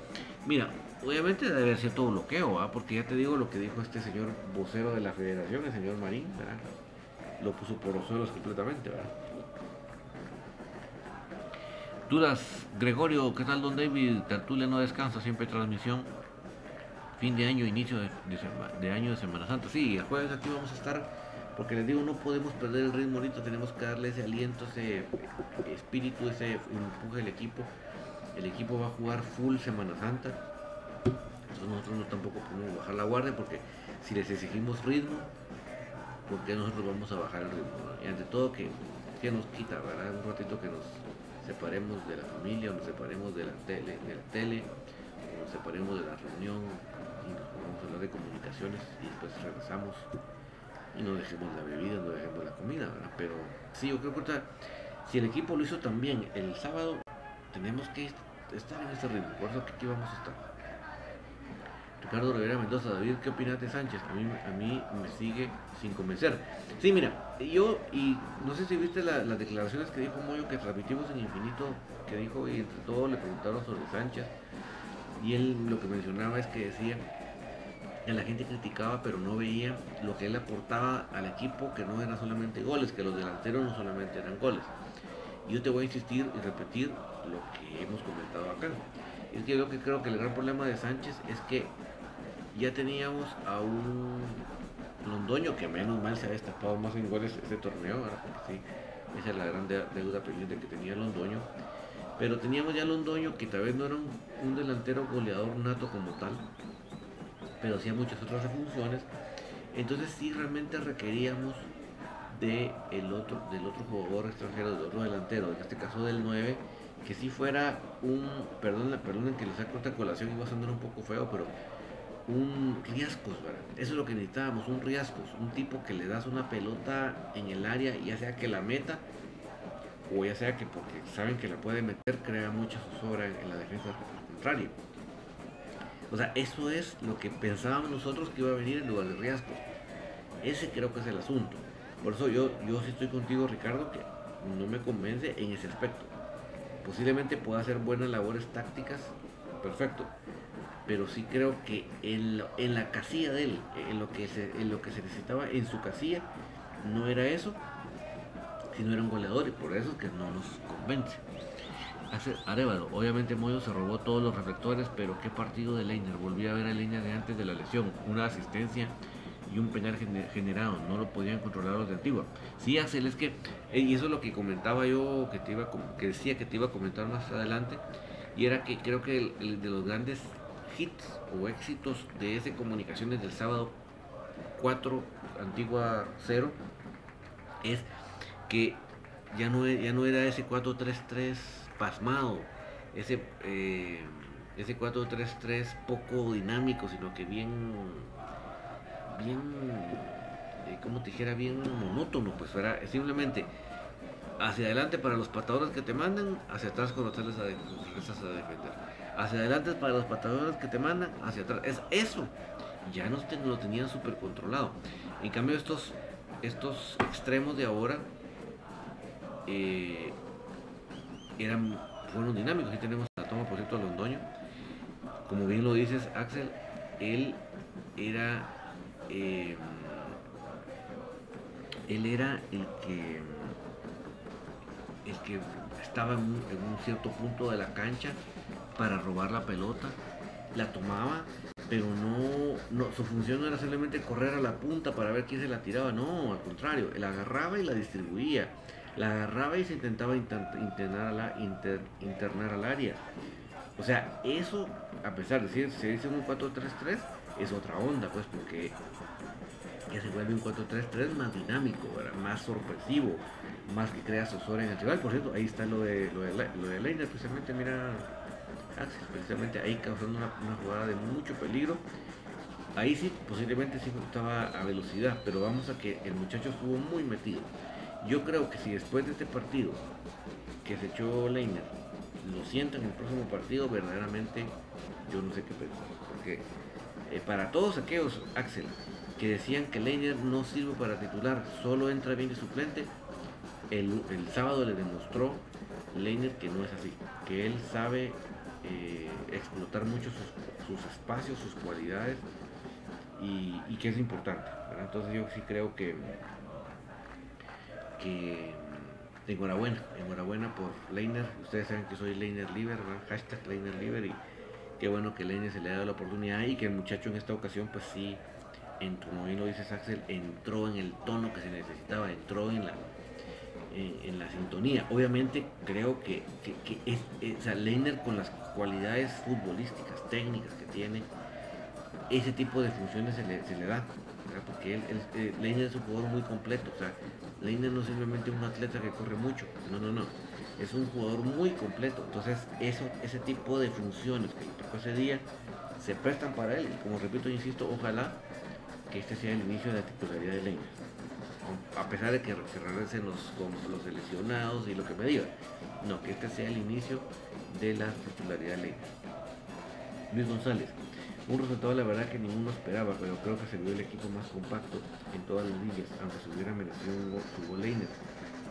mira, 0.46 0.70
obviamente 1.04 1.46
debe 1.46 1.64
haber 1.64 1.78
cierto 1.78 2.06
bloqueo, 2.06 2.60
¿ah? 2.60 2.72
porque 2.72 2.96
ya 2.96 3.06
te 3.06 3.16
digo 3.16 3.36
lo 3.36 3.50
que 3.50 3.58
dijo 3.58 3.82
este 3.82 4.00
señor 4.00 4.30
vocero 4.56 4.94
de 4.94 5.02
la 5.02 5.12
federación, 5.12 5.66
el 5.66 5.72
señor 5.72 5.98
Marín, 5.98 6.28
¿verdad? 6.38 6.58
Lo 7.42 7.52
puso 7.54 7.78
por 7.78 7.96
los 7.96 8.08
suelos 8.08 8.30
completamente, 8.30 8.90
¿verdad? 8.90 9.10
Dudas, 12.12 12.68
Gregorio, 12.80 13.34
¿qué 13.34 13.44
tal, 13.44 13.64
don 13.64 13.76
David? 13.76 14.20
Tertulia 14.28 14.68
no 14.68 14.78
descansa, 14.78 15.20
siempre 15.20 15.48
transmisión. 15.48 16.04
Fin 17.20 17.36
de 17.36 17.48
año, 17.48 17.66
inicio 17.66 17.98
de, 17.98 18.10
de 18.82 18.92
año 18.92 19.12
de 19.12 19.18
Semana 19.18 19.48
Santa. 19.48 19.68
Sí, 19.70 19.98
el 19.98 20.04
jueves 20.04 20.32
aquí 20.32 20.50
vamos 20.54 20.70
a 20.72 20.76
estar 20.76 21.23
porque 21.56 21.76
les 21.76 21.86
digo, 21.86 22.02
no 22.02 22.14
podemos 22.16 22.52
perder 22.54 22.86
el 22.86 22.94
ritmo 22.94 23.20
ahorita, 23.20 23.44
tenemos 23.44 23.72
que 23.74 23.86
darle 23.86 24.10
ese 24.10 24.24
aliento, 24.24 24.66
ese 24.66 25.06
espíritu, 25.72 26.28
ese 26.30 26.54
empuje 26.54 27.22
al 27.22 27.28
equipo. 27.28 27.64
El 28.36 28.46
equipo 28.46 28.80
va 28.80 28.88
a 28.88 28.90
jugar 28.90 29.22
full 29.22 29.58
Semana 29.58 29.96
Santa. 30.00 30.30
Entonces 31.06 31.68
nosotros 31.68 31.98
no 31.98 32.06
tampoco 32.06 32.40
podemos 32.40 32.78
bajar 32.78 32.96
la 32.96 33.04
guardia 33.04 33.36
porque 33.36 33.60
si 34.04 34.16
les 34.16 34.30
exigimos 34.30 34.84
ritmo, 34.84 35.18
¿por 36.30 36.40
qué 36.40 36.56
nosotros 36.56 36.88
vamos 36.88 37.12
a 37.12 37.16
bajar 37.16 37.44
el 37.44 37.52
ritmo? 37.52 37.70
Y 38.04 38.08
ante 38.08 38.24
todo 38.24 38.52
que, 38.52 38.70
que 39.22 39.32
nos 39.32 39.46
quita, 39.48 39.80
¿verdad? 39.80 40.16
Un 40.24 40.32
ratito 40.32 40.60
que 40.60 40.68
nos 40.68 40.84
separemos 41.46 42.08
de 42.08 42.18
la 42.18 42.24
familia, 42.24 42.72
nos 42.72 42.86
separemos 42.86 43.36
de 43.36 43.46
la 43.46 43.54
tele, 43.68 44.00
de 44.08 44.16
tele, 44.32 44.64
o 44.64 45.44
nos 45.44 45.52
separemos 45.52 46.00
de 46.00 46.06
la 46.06 46.16
reunión 46.16 46.64
y 47.28 47.32
nos 47.32 47.48
vamos 47.62 47.78
a 47.80 47.86
hablar 47.86 48.02
de 48.02 48.10
comunicaciones 48.10 48.82
y 49.02 49.06
después 49.06 49.32
regresamos 49.44 49.96
y 50.98 51.02
no 51.02 51.16
dejemos 51.16 51.50
la 51.56 51.64
bebida, 51.64 52.00
no 52.00 52.12
dejemos 52.12 52.44
la 52.44 52.52
comida, 52.52 52.86
¿verdad? 52.86 53.12
Pero 53.18 53.34
sí, 53.74 53.90
yo 53.90 53.98
creo 54.00 54.14
que 54.14 54.42
si 55.12 55.18
el 55.18 55.26
equipo 55.26 55.56
lo 55.56 55.64
hizo 55.64 55.78
también 55.80 56.28
el 56.36 56.56
sábado, 56.56 56.98
tenemos 57.54 57.88
que 57.90 58.10
estar 58.56 58.82
en 58.82 58.90
ese 58.90 59.08
ritmo, 59.08 59.30
por 59.40 59.50
eso 59.50 59.66
que 59.66 59.72
aquí 59.74 59.86
vamos 59.86 60.10
a 60.10 60.14
estar. 60.14 60.54
Ricardo 62.04 62.34
Rivera 62.34 62.58
Mendoza, 62.58 62.90
David, 62.90 63.16
¿qué 63.24 63.30
opinas 63.30 63.60
de 63.62 63.70
Sánchez? 63.70 64.02
A 64.10 64.14
mí, 64.14 64.24
a 64.24 64.52
mí 64.52 64.84
me 65.02 65.10
sigue 65.18 65.50
sin 65.82 65.94
convencer. 65.94 66.38
Sí, 66.80 66.92
mira, 66.92 67.12
yo, 67.40 67.80
y 67.92 68.18
no 68.46 68.54
sé 68.54 68.66
si 68.66 68.76
viste 68.76 69.02
las 69.02 69.40
declaraciones 69.40 69.90
que 69.90 70.02
dijo 70.02 70.14
Moyo 70.28 70.48
que 70.48 70.58
transmitimos 70.58 71.10
en 71.12 71.20
Infinito, 71.20 71.68
que 72.10 72.18
dijo, 72.18 72.48
y 72.48 72.60
entre 72.60 72.78
todos 72.86 73.10
le 73.10 73.18
preguntaron 73.18 73.66
sobre 73.66 73.80
Sánchez, 73.92 74.26
y 75.24 75.34
él 75.34 75.70
lo 75.70 75.80
que 75.80 75.88
mencionaba 75.88 76.38
es 76.38 76.46
que 76.48 76.66
decía 76.66 76.98
la 78.12 78.24
gente 78.24 78.44
criticaba 78.44 79.02
pero 79.02 79.18
no 79.18 79.38
veía 79.38 79.78
lo 80.04 80.18
que 80.18 80.26
él 80.26 80.36
aportaba 80.36 81.06
al 81.14 81.26
equipo, 81.26 81.74
que 81.74 81.86
no 81.86 82.02
eran 82.02 82.20
solamente 82.20 82.62
goles, 82.62 82.92
que 82.92 83.04
los 83.04 83.16
delanteros 83.16 83.64
no 83.64 83.76
solamente 83.76 84.20
eran 84.20 84.38
goles. 84.40 84.64
Yo 85.48 85.62
te 85.62 85.70
voy 85.70 85.84
a 85.84 85.86
insistir 85.86 86.30
y 86.36 86.40
repetir 86.42 86.90
lo 86.90 87.40
que 87.54 87.84
hemos 87.84 88.02
comentado 88.02 88.52
acá. 88.52 88.68
Es 89.34 89.44
que 89.46 89.58
yo 89.58 89.70
que 89.70 89.80
creo 89.80 90.02
que 90.04 90.10
el 90.10 90.18
gran 90.18 90.34
problema 90.34 90.66
de 90.66 90.76
Sánchez 90.76 91.16
es 91.30 91.40
que 91.42 91.66
ya 92.58 92.74
teníamos 92.74 93.26
a 93.48 93.60
un 93.60 94.22
Londoño 95.06 95.56
que 95.58 95.68
menos 95.68 96.02
mal 96.02 96.16
se 96.16 96.28
ha 96.28 96.30
destapado 96.30 96.78
más 96.78 96.96
en 96.96 97.10
goles 97.10 97.38
este 97.42 97.58
torneo, 97.58 98.04
porque 98.04 98.54
sí, 98.54 98.62
esa 99.20 99.32
es 99.32 99.36
la 99.36 99.46
gran 99.46 99.68
deuda 99.68 100.22
pendiente 100.24 100.56
que 100.58 100.68
tenía 100.68 100.96
Londoño. 100.96 101.40
Pero 102.20 102.40
teníamos 102.40 102.74
ya 102.74 102.86
Londoño 102.86 103.36
que 103.36 103.48
tal 103.48 103.62
vez 103.62 103.76
no 103.76 103.86
era 103.86 103.96
un 103.96 104.56
delantero 104.56 105.06
goleador 105.12 105.58
nato 105.58 105.90
como 105.90 106.12
tal, 106.14 106.32
pero 107.64 107.78
hacía 107.78 107.94
muchas 107.94 108.22
otras 108.22 108.46
funciones. 108.52 109.02
Entonces 109.76 110.14
sí 110.20 110.34
realmente 110.34 110.78
requeríamos 110.78 111.56
de 112.42 112.72
el 112.92 113.12
otro, 113.14 113.42
del 113.52 113.66
otro 113.66 113.84
jugador 113.86 114.26
extranjero, 114.26 114.72
del 114.76 114.82
otro 114.82 115.02
delantero, 115.02 115.48
en 115.54 115.62
este 115.62 115.78
caso 115.78 116.06
del 116.06 116.22
9, 116.22 116.58
que 117.08 117.14
si 117.14 117.30
fuera 117.30 117.80
un, 118.02 118.30
perdón, 118.62 119.00
perdonen 119.04 119.36
que 119.36 119.46
les 119.46 119.56
saco 119.56 119.78
esta 119.78 119.94
colación 119.94 120.32
y 120.32 120.38
va 120.38 120.44
a 120.44 120.48
sonar 120.48 120.70
un 120.70 120.80
poco 120.80 121.02
feo, 121.02 121.30
pero 121.32 121.48
un 122.28 122.84
riesgos, 122.84 123.42
¿verdad? 123.42 123.62
Eso 123.78 123.92
es 123.92 123.98
lo 123.98 124.04
que 124.04 124.14
necesitábamos, 124.14 124.68
un 124.68 124.82
riesgos, 124.82 125.30
un 125.40 125.52
tipo 125.52 125.84
que 125.86 125.94
le 125.94 126.06
das 126.06 126.28
una 126.28 126.50
pelota 126.50 127.32
en 127.34 127.48
el 127.48 127.66
área, 127.66 127.96
ya 127.96 128.18
sea 128.18 128.36
que 128.36 128.50
la 128.50 128.62
meta, 128.62 129.00
o 130.14 130.26
ya 130.26 130.36
sea 130.36 130.58
que 130.58 130.66
porque 130.66 131.02
saben 131.16 131.38
que 131.38 131.48
la 131.48 131.56
puede 131.56 131.82
meter, 131.82 132.18
crea 132.26 132.52
mucha 132.52 132.78
zozobra 132.92 133.26
en 133.26 133.50
la 133.50 133.56
defensa 133.56 133.96
contraria. 134.34 134.68
O 136.14 136.16
sea, 136.16 136.32
eso 136.36 136.70
es 136.70 136.96
lo 137.02 137.18
que 137.18 137.32
pensábamos 137.32 137.90
nosotros 137.90 138.30
que 138.30 138.42
iba 138.42 138.52
a 138.52 138.54
venir 138.54 138.84
en 138.84 138.88
lugar 138.88 139.08
de 139.08 139.16
riesgo. 139.16 139.48
Ese 140.44 140.70
creo 140.70 140.94
que 140.94 141.00
es 141.00 141.08
el 141.08 141.18
asunto. 141.18 141.58
Por 142.04 142.14
eso 142.14 142.28
yo, 142.28 142.52
yo 142.68 142.80
sí 142.82 142.92
estoy 142.92 143.08
contigo, 143.08 143.48
Ricardo, 143.48 143.92
que 143.92 144.00
no 144.60 144.68
me 144.68 144.78
convence 144.78 145.34
en 145.36 145.54
ese 145.54 145.70
aspecto. 145.70 146.06
Posiblemente 146.86 147.36
pueda 147.36 147.62
hacer 147.62 147.80
buenas 147.80 148.10
labores 148.10 148.46
tácticas, 148.54 149.02
perfecto. 149.64 150.06
Pero 150.86 151.08
sí 151.08 151.24
creo 151.24 151.56
que 151.66 151.88
en, 152.04 152.44
en 152.58 152.76
la 152.76 152.92
casilla 152.92 153.34
de 153.34 153.46
él, 153.46 153.60
en 153.90 153.98
lo, 153.98 154.12
que 154.12 154.28
se, 154.28 154.52
en 154.52 154.70
lo 154.70 154.84
que 154.84 154.92
se 154.92 155.02
necesitaba 155.02 155.50
en 155.50 155.66
su 155.66 155.82
casilla, 155.82 156.22
no 156.94 157.08
era 157.08 157.26
eso, 157.26 157.56
sino 158.78 158.94
era 158.94 159.02
un 159.02 159.10
goleador 159.10 159.48
y 159.48 159.52
por 159.52 159.76
eso 159.76 159.90
es 159.90 159.98
que 159.98 160.10
no 160.10 160.30
nos 160.30 160.46
convence. 160.68 161.18
Arevalo, 162.46 162.90
obviamente 162.92 163.36
Moyo 163.36 163.60
se 163.60 163.74
robó 163.74 164.00
todos 164.00 164.22
los 164.22 164.36
reflectores, 164.36 164.88
pero 164.96 165.20
qué 165.20 165.30
partido 165.30 165.76
de 165.76 165.84
Leiner. 165.84 166.16
Volví 166.18 166.46
a 166.48 166.54
ver 166.54 166.68
a 166.68 166.74
Leiner 166.74 167.02
de 167.02 167.12
antes 167.12 167.36
de 167.36 167.44
la 167.44 167.54
lesión, 167.54 167.92
una 168.08 168.26
asistencia 168.26 168.88
y 169.54 169.60
un 169.60 169.70
penal 169.70 169.98
generado, 170.34 170.78
no 170.88 170.98
lo 170.98 171.10
podían 171.10 171.40
controlar 171.40 171.74
los 171.74 171.88
de 171.88 171.96
Antigua. 171.96 172.26
Sí, 172.60 172.78
Axel, 172.78 173.08
es 173.08 173.16
que, 173.16 173.34
eh, 173.72 173.80
y 173.80 173.94
eso 173.94 174.06
es 174.06 174.12
lo 174.12 174.22
que 174.22 174.32
comentaba 174.32 174.86
yo, 174.86 175.30
que, 175.32 175.40
te 175.40 175.52
iba, 175.52 175.70
que 175.98 176.08
decía 176.08 176.38
que 176.38 176.46
te 176.46 176.56
iba 176.56 176.68
a 176.68 176.72
comentar 176.72 177.08
más 177.08 177.32
adelante, 177.32 177.78
y 178.36 178.46
era 178.46 178.64
que 178.64 178.78
creo 178.78 179.02
que 179.02 179.34
el, 179.40 179.62
de 179.62 179.70
los 179.70 179.86
grandes 179.86 180.22
hits 180.78 181.20
o 181.40 181.48
éxitos 181.48 181.98
de 182.20 182.38
ese 182.38 182.54
comunicaciones 182.54 183.22
del 183.22 183.32
sábado 183.32 183.70
4, 184.62 185.04
Antigua 185.40 186.06
0, 186.26 186.52
es 187.64 187.80
que 188.50 188.76
ya 189.38 189.50
no, 189.50 189.68
ya 189.68 189.94
no 189.94 190.06
era 190.06 190.26
ese 190.26 190.48
4-3-3 190.48 191.63
pasmado, 191.78 192.40
ese, 192.96 193.22
eh, 193.44 194.02
ese 194.58 194.78
4-3-3 194.78 195.86
poco 195.88 196.34
dinámico, 196.34 196.88
sino 196.88 197.14
que 197.14 197.26
bien, 197.26 197.74
bien, 199.24 199.40
eh, 200.68 200.78
como 200.82 201.02
te 201.02 201.12
dijera, 201.12 201.34
bien 201.34 201.62
monótono, 201.80 202.32
pues 202.38 202.54
era 202.56 202.86
simplemente 202.88 203.46
hacia 204.40 204.66
adelante 204.66 204.98
para 204.98 205.16
los 205.16 205.28
patadores 205.28 205.72
que 205.72 205.82
te 205.82 205.94
mandan, 205.94 206.40
hacia 206.50 206.70
atrás 206.70 206.92
cuando 206.92 207.12
regresas 207.12 207.40
a 207.40 207.44
defender. 207.44 208.72
Hacia 209.18 209.40
adelante 209.40 209.74
para 209.74 209.94
los 209.94 210.06
patadores 210.06 210.56
que 210.58 210.68
te 210.68 210.80
mandan, 210.80 211.12
hacia 211.24 211.44
atrás. 211.44 211.62
Es 211.64 211.82
eso. 211.92 212.28
Ya 212.94 213.10
no 213.10 213.18
lo 213.46 213.60
tenían 213.60 213.88
súper 213.88 214.18
controlado. 214.18 214.72
En 215.22 215.30
cambio, 215.30 215.56
estos, 215.56 215.94
estos 216.42 216.98
extremos 217.00 217.56
de 217.56 217.66
ahora 217.66 217.98
eh, 219.48 220.14
eran, 221.46 221.80
fueron 222.12 222.36
dinámicos. 222.36 222.72
Aquí 222.72 222.82
tenemos 222.82 223.08
la 223.16 223.24
toma, 223.24 223.46
por 223.46 223.58
cierto, 223.58 223.78
a 223.78 223.80
Londoño. 223.80 224.20
Como 225.30 225.46
bien 225.48 225.64
lo 225.64 225.74
dices, 225.74 226.10
Axel, 226.16 226.50
él 227.00 227.36
era. 227.98 228.48
Eh, 229.10 229.58
él 231.90 232.06
era 232.06 232.42
el 232.52 232.66
que 232.86 233.22
el 235.06 235.18
que 235.20 235.40
estaba 235.82 236.14
en 236.14 236.20
un, 236.20 236.78
cierto 236.84 237.12
punto 237.12 237.52
de 237.52 237.58
la 237.58 237.74
cancha 237.74 238.10
para 238.78 238.98
robar 238.98 239.32
la 239.32 239.46
pelota, 239.46 239.90
la 240.56 240.72
tomaba, 240.72 241.24
pero 241.70 241.86
no, 241.86 242.56
no, 242.72 242.92
su 242.96 243.04
función 243.04 243.42
no 243.42 243.48
era 243.48 243.58
simplemente 243.58 244.02
correr 244.02 244.34
a 244.34 244.42
la 244.42 244.54
punta 244.54 244.94
para 244.94 245.12
ver 245.12 245.26
quién 245.26 245.42
se 245.42 245.48
la 245.48 245.62
tiraba, 245.62 245.92
no, 245.92 246.34
al 246.34 246.40
contrario, 246.40 246.90
él 246.96 247.04
agarraba 247.04 247.60
y 247.60 247.64
la 247.64 247.74
distribuía, 247.74 248.50
la 248.98 249.12
agarraba 249.12 249.58
y 249.58 249.66
se 249.66 249.74
intentaba 249.74 250.16
internar, 250.16 251.14
la, 251.14 251.36
internar 252.00 252.54
al 252.54 252.66
área. 252.66 252.96
O 253.78 253.84
sea, 253.84 254.22
eso, 254.24 254.68
a 255.04 255.16
pesar 255.16 255.42
de 255.42 255.50
que 255.50 255.70
se 255.72 255.88
dice 255.88 256.08
un 256.08 256.26
4-3-3, 256.26 256.98
es 257.40 257.52
otra 257.52 257.78
onda, 257.78 258.10
pues, 258.10 258.26
porque 258.28 258.72
ya 259.92 260.02
se 260.02 260.10
vuelve 260.10 260.34
un 260.34 260.42
4-3-3 260.42 261.16
más 261.16 261.34
dinámico, 261.34 261.88
más 262.22 262.42
sorpresivo, 262.42 263.16
más 263.76 263.90
que 263.92 264.02
crea 264.02 264.24
asesor 264.24 264.62
en 264.62 264.70
el 264.70 264.78
rival. 264.78 265.00
Por 265.00 265.12
cierto, 265.12 265.34
ahí 265.34 265.46
está 265.46 265.66
lo 265.66 265.82
de, 265.82 266.12
lo 266.14 266.22
de, 266.22 266.34
lo 266.62 266.68
de 266.68 266.80
Leiner, 266.80 267.08
precisamente, 267.08 267.54
mira, 267.54 267.94
precisamente 269.12 269.60
ahí 269.60 269.76
causando 269.76 270.18
una, 270.18 270.30
jugada 270.64 270.88
de 270.88 270.96
mucho 270.96 271.34
peligro. 271.36 271.78
Ahí 272.76 272.96
sí, 272.96 273.12
posiblemente 273.28 273.80
sí 273.80 273.92
estaba 274.06 274.48
a 274.48 274.64
velocidad, 274.64 275.20
pero 275.24 275.42
vamos 275.42 275.70
a 275.70 275.78
que 275.78 276.00
el 276.06 276.14
muchacho 276.16 276.50
estuvo 276.50 276.78
muy 276.78 277.04
metido. 277.04 277.42
Yo 278.08 278.24
creo 278.24 278.50
que 278.50 278.58
si 278.58 278.72
después 278.72 279.06
de 279.06 279.14
este 279.14 279.26
partido 279.26 279.72
que 280.66 280.78
se 280.78 280.88
echó 280.88 281.30
Leiner 281.30 281.64
lo 282.34 282.46
sienta 282.46 282.78
en 282.78 282.86
el 282.86 282.92
próximo 282.92 283.24
partido, 283.24 283.68
verdaderamente 283.70 284.46
yo 285.12 285.22
no 285.22 285.34
sé 285.34 285.44
qué 285.44 285.54
pensar. 285.54 285.86
Porque 286.10 286.40
eh, 287.12 287.22
para 287.26 287.52
todos 287.52 287.78
aquellos, 287.78 288.22
Axel, 288.36 288.66
que 289.20 289.28
decían 289.28 289.66
que 289.66 289.80
Leiner 289.80 290.16
no 290.18 290.44
sirve 290.44 290.74
para 290.74 291.00
titular, 291.00 291.44
solo 291.62 291.90
entra 291.90 292.16
bien 292.16 292.30
de 292.30 292.36
suplente, 292.36 292.86
el, 293.72 294.04
sábado 294.34 294.66
le 294.66 294.74
demostró 294.74 295.34
Leiner 295.96 296.32
que 296.38 296.50
no 296.50 296.64
es 296.64 296.74
así, 296.74 296.92
que 297.26 297.46
él 297.46 297.56
sabe 297.72 298.12
eh, 298.64 299.10
explotar 299.32 299.86
mucho 299.86 300.10
sus, 300.68 300.80
espacios, 300.92 301.38
sus 301.40 301.54
cualidades 301.56 302.18
y, 303.22 303.76
que 303.78 303.90
es 303.90 303.98
importante. 303.98 304.50
Entonces 304.80 305.14
yo 305.14 305.26
sí 305.34 305.42
creo 305.48 305.76
que, 305.76 305.96
que 308.04 308.52
enhorabuena, 309.28 309.82
enhorabuena 309.98 310.54
por 310.54 310.72
Leiner. 310.94 311.26
Ustedes 311.42 311.68
saben 311.68 311.86
que 311.86 311.96
soy 311.96 312.14
Leiner 312.14 312.52
Liver, 312.52 312.78
hashtag 313.10 313.40
Leiner 313.48 313.76
Liver 313.76 314.06
y 314.06 314.14
qué 314.80 314.90
bueno 314.90 315.16
que 315.16 315.24
Leiner 315.24 315.52
se 315.52 315.62
le 315.62 315.70
ha 315.70 315.74
dado 315.74 315.86
la 315.86 315.92
oportunidad 315.94 316.42
y 316.42 316.56
que 316.56 316.66
el 316.66 316.74
muchacho 316.74 317.10
en 317.10 317.16
esta 317.16 317.34
ocasión 317.34 317.70
pues 317.72 317.86
sí, 317.94 318.18
en, 318.82 318.98
como 318.98 319.26
bien 319.26 319.40
lo 319.40 319.46
dices 319.46 319.72
Axel, 319.72 320.02
entró 320.08 320.68
en 320.68 320.78
el 320.78 320.94
tono 321.06 321.34
que 321.34 321.42
se 321.42 321.50
necesitaba, 321.50 322.12
entró 322.12 322.52
en 322.52 322.66
la 322.66 322.74
la 324.20 324.30
sintonía. 324.30 324.86
Obviamente 324.90 325.46
creo 325.66 326.00
que, 326.04 326.24
es, 326.86 327.46
Leiner 327.56 328.00
con 328.00 328.18
las 328.18 328.30
cualidades 328.56 329.12
futbolísticas, 329.26 330.08
técnicas 330.10 330.54
que 330.54 330.66
tiene, 330.66 331.02
ese 332.10 332.32
tipo 332.32 332.62
de 332.62 332.70
funciones 332.70 333.16
se 333.16 333.24
le, 333.24 333.44
se 333.44 333.56
le 333.56 333.66
da. 333.66 333.84
Porque 334.46 334.76
él, 334.76 334.82
eh, 335.16 335.34
Leiner 335.42 335.66
es 335.66 335.76
un 335.76 335.82
jugador 335.82 336.10
muy 336.10 336.22
completo. 336.22 336.72
O 336.76 336.80
sea, 336.80 336.92
Leiner 337.44 337.72
no 337.72 337.82
es 337.82 337.88
simplemente 337.88 338.32
un 338.32 338.44
atleta 338.44 338.80
que 338.80 338.90
corre 338.90 339.16
mucho. 339.16 339.46
No, 339.72 339.80
no, 339.80 339.92
no. 339.92 340.06
Es 340.60 340.74
un 340.74 340.86
jugador 340.88 341.20
muy 341.20 341.52
completo. 341.52 342.04
Entonces, 342.06 342.38
eso, 342.60 342.84
ese 343.04 343.20
tipo 343.20 343.60
de 343.60 343.70
funciones 343.70 344.34
que 344.34 344.46
tocó 344.64 344.78
ese 344.78 344.94
día 344.94 345.20
se 345.80 345.96
prestan 345.96 346.34
para 346.34 346.58
él. 346.58 346.68
Y 346.74 346.84
como 346.84 347.00
repito, 347.00 347.30
insisto, 347.30 347.70
ojalá 347.70 348.14
que 348.92 349.00
este 349.00 349.16
sea 349.16 349.32
el 349.32 349.42
inicio 349.42 349.74
de 349.74 349.80
la 349.80 349.86
titularidad 349.86 350.34
de 350.34 350.42
Leiner 350.44 350.94
a 351.78 351.90
pesar 351.90 352.12
de 352.12 352.22
que, 352.22 352.36
se 352.52 352.60
regresen 352.60 353.06
los, 353.06 353.34
los 353.70 353.82
seleccionados 353.84 354.68
y 354.68 354.76
lo 354.76 354.86
que 354.86 354.94
me 354.94 355.06
digan. 355.06 355.28
No, 355.88 356.02
que 356.02 356.12
este 356.12 356.30
sea 356.30 356.48
el 356.48 356.58
inicio 356.58 357.02
de 357.60 357.76
la 357.76 357.88
titularidad 357.88 358.58
ley. 358.58 358.74
Luis 360.14 360.28
González, 360.28 360.70
un 361.30 361.40
resultado 361.40 361.74
la 361.74 361.84
verdad 361.84 362.10
que 362.10 362.20
ninguno 362.20 362.52
esperaba, 362.52 362.94
pero 363.00 363.16
creo 363.18 363.40
que 363.40 363.48
se 363.48 363.58
vio 363.58 363.74
el 363.74 363.80
equipo 363.80 364.10
más 364.10 364.28
compacto 364.28 364.82
en 365.14 365.22
todas 365.24 365.48
las 365.48 365.58
líneas, 365.60 365.88
aunque 366.02 366.18
se 366.20 366.30
hubiera 366.30 366.54
merecido 366.54 366.96
un 366.96 367.12
gol, 367.12 367.22
su 367.36 367.54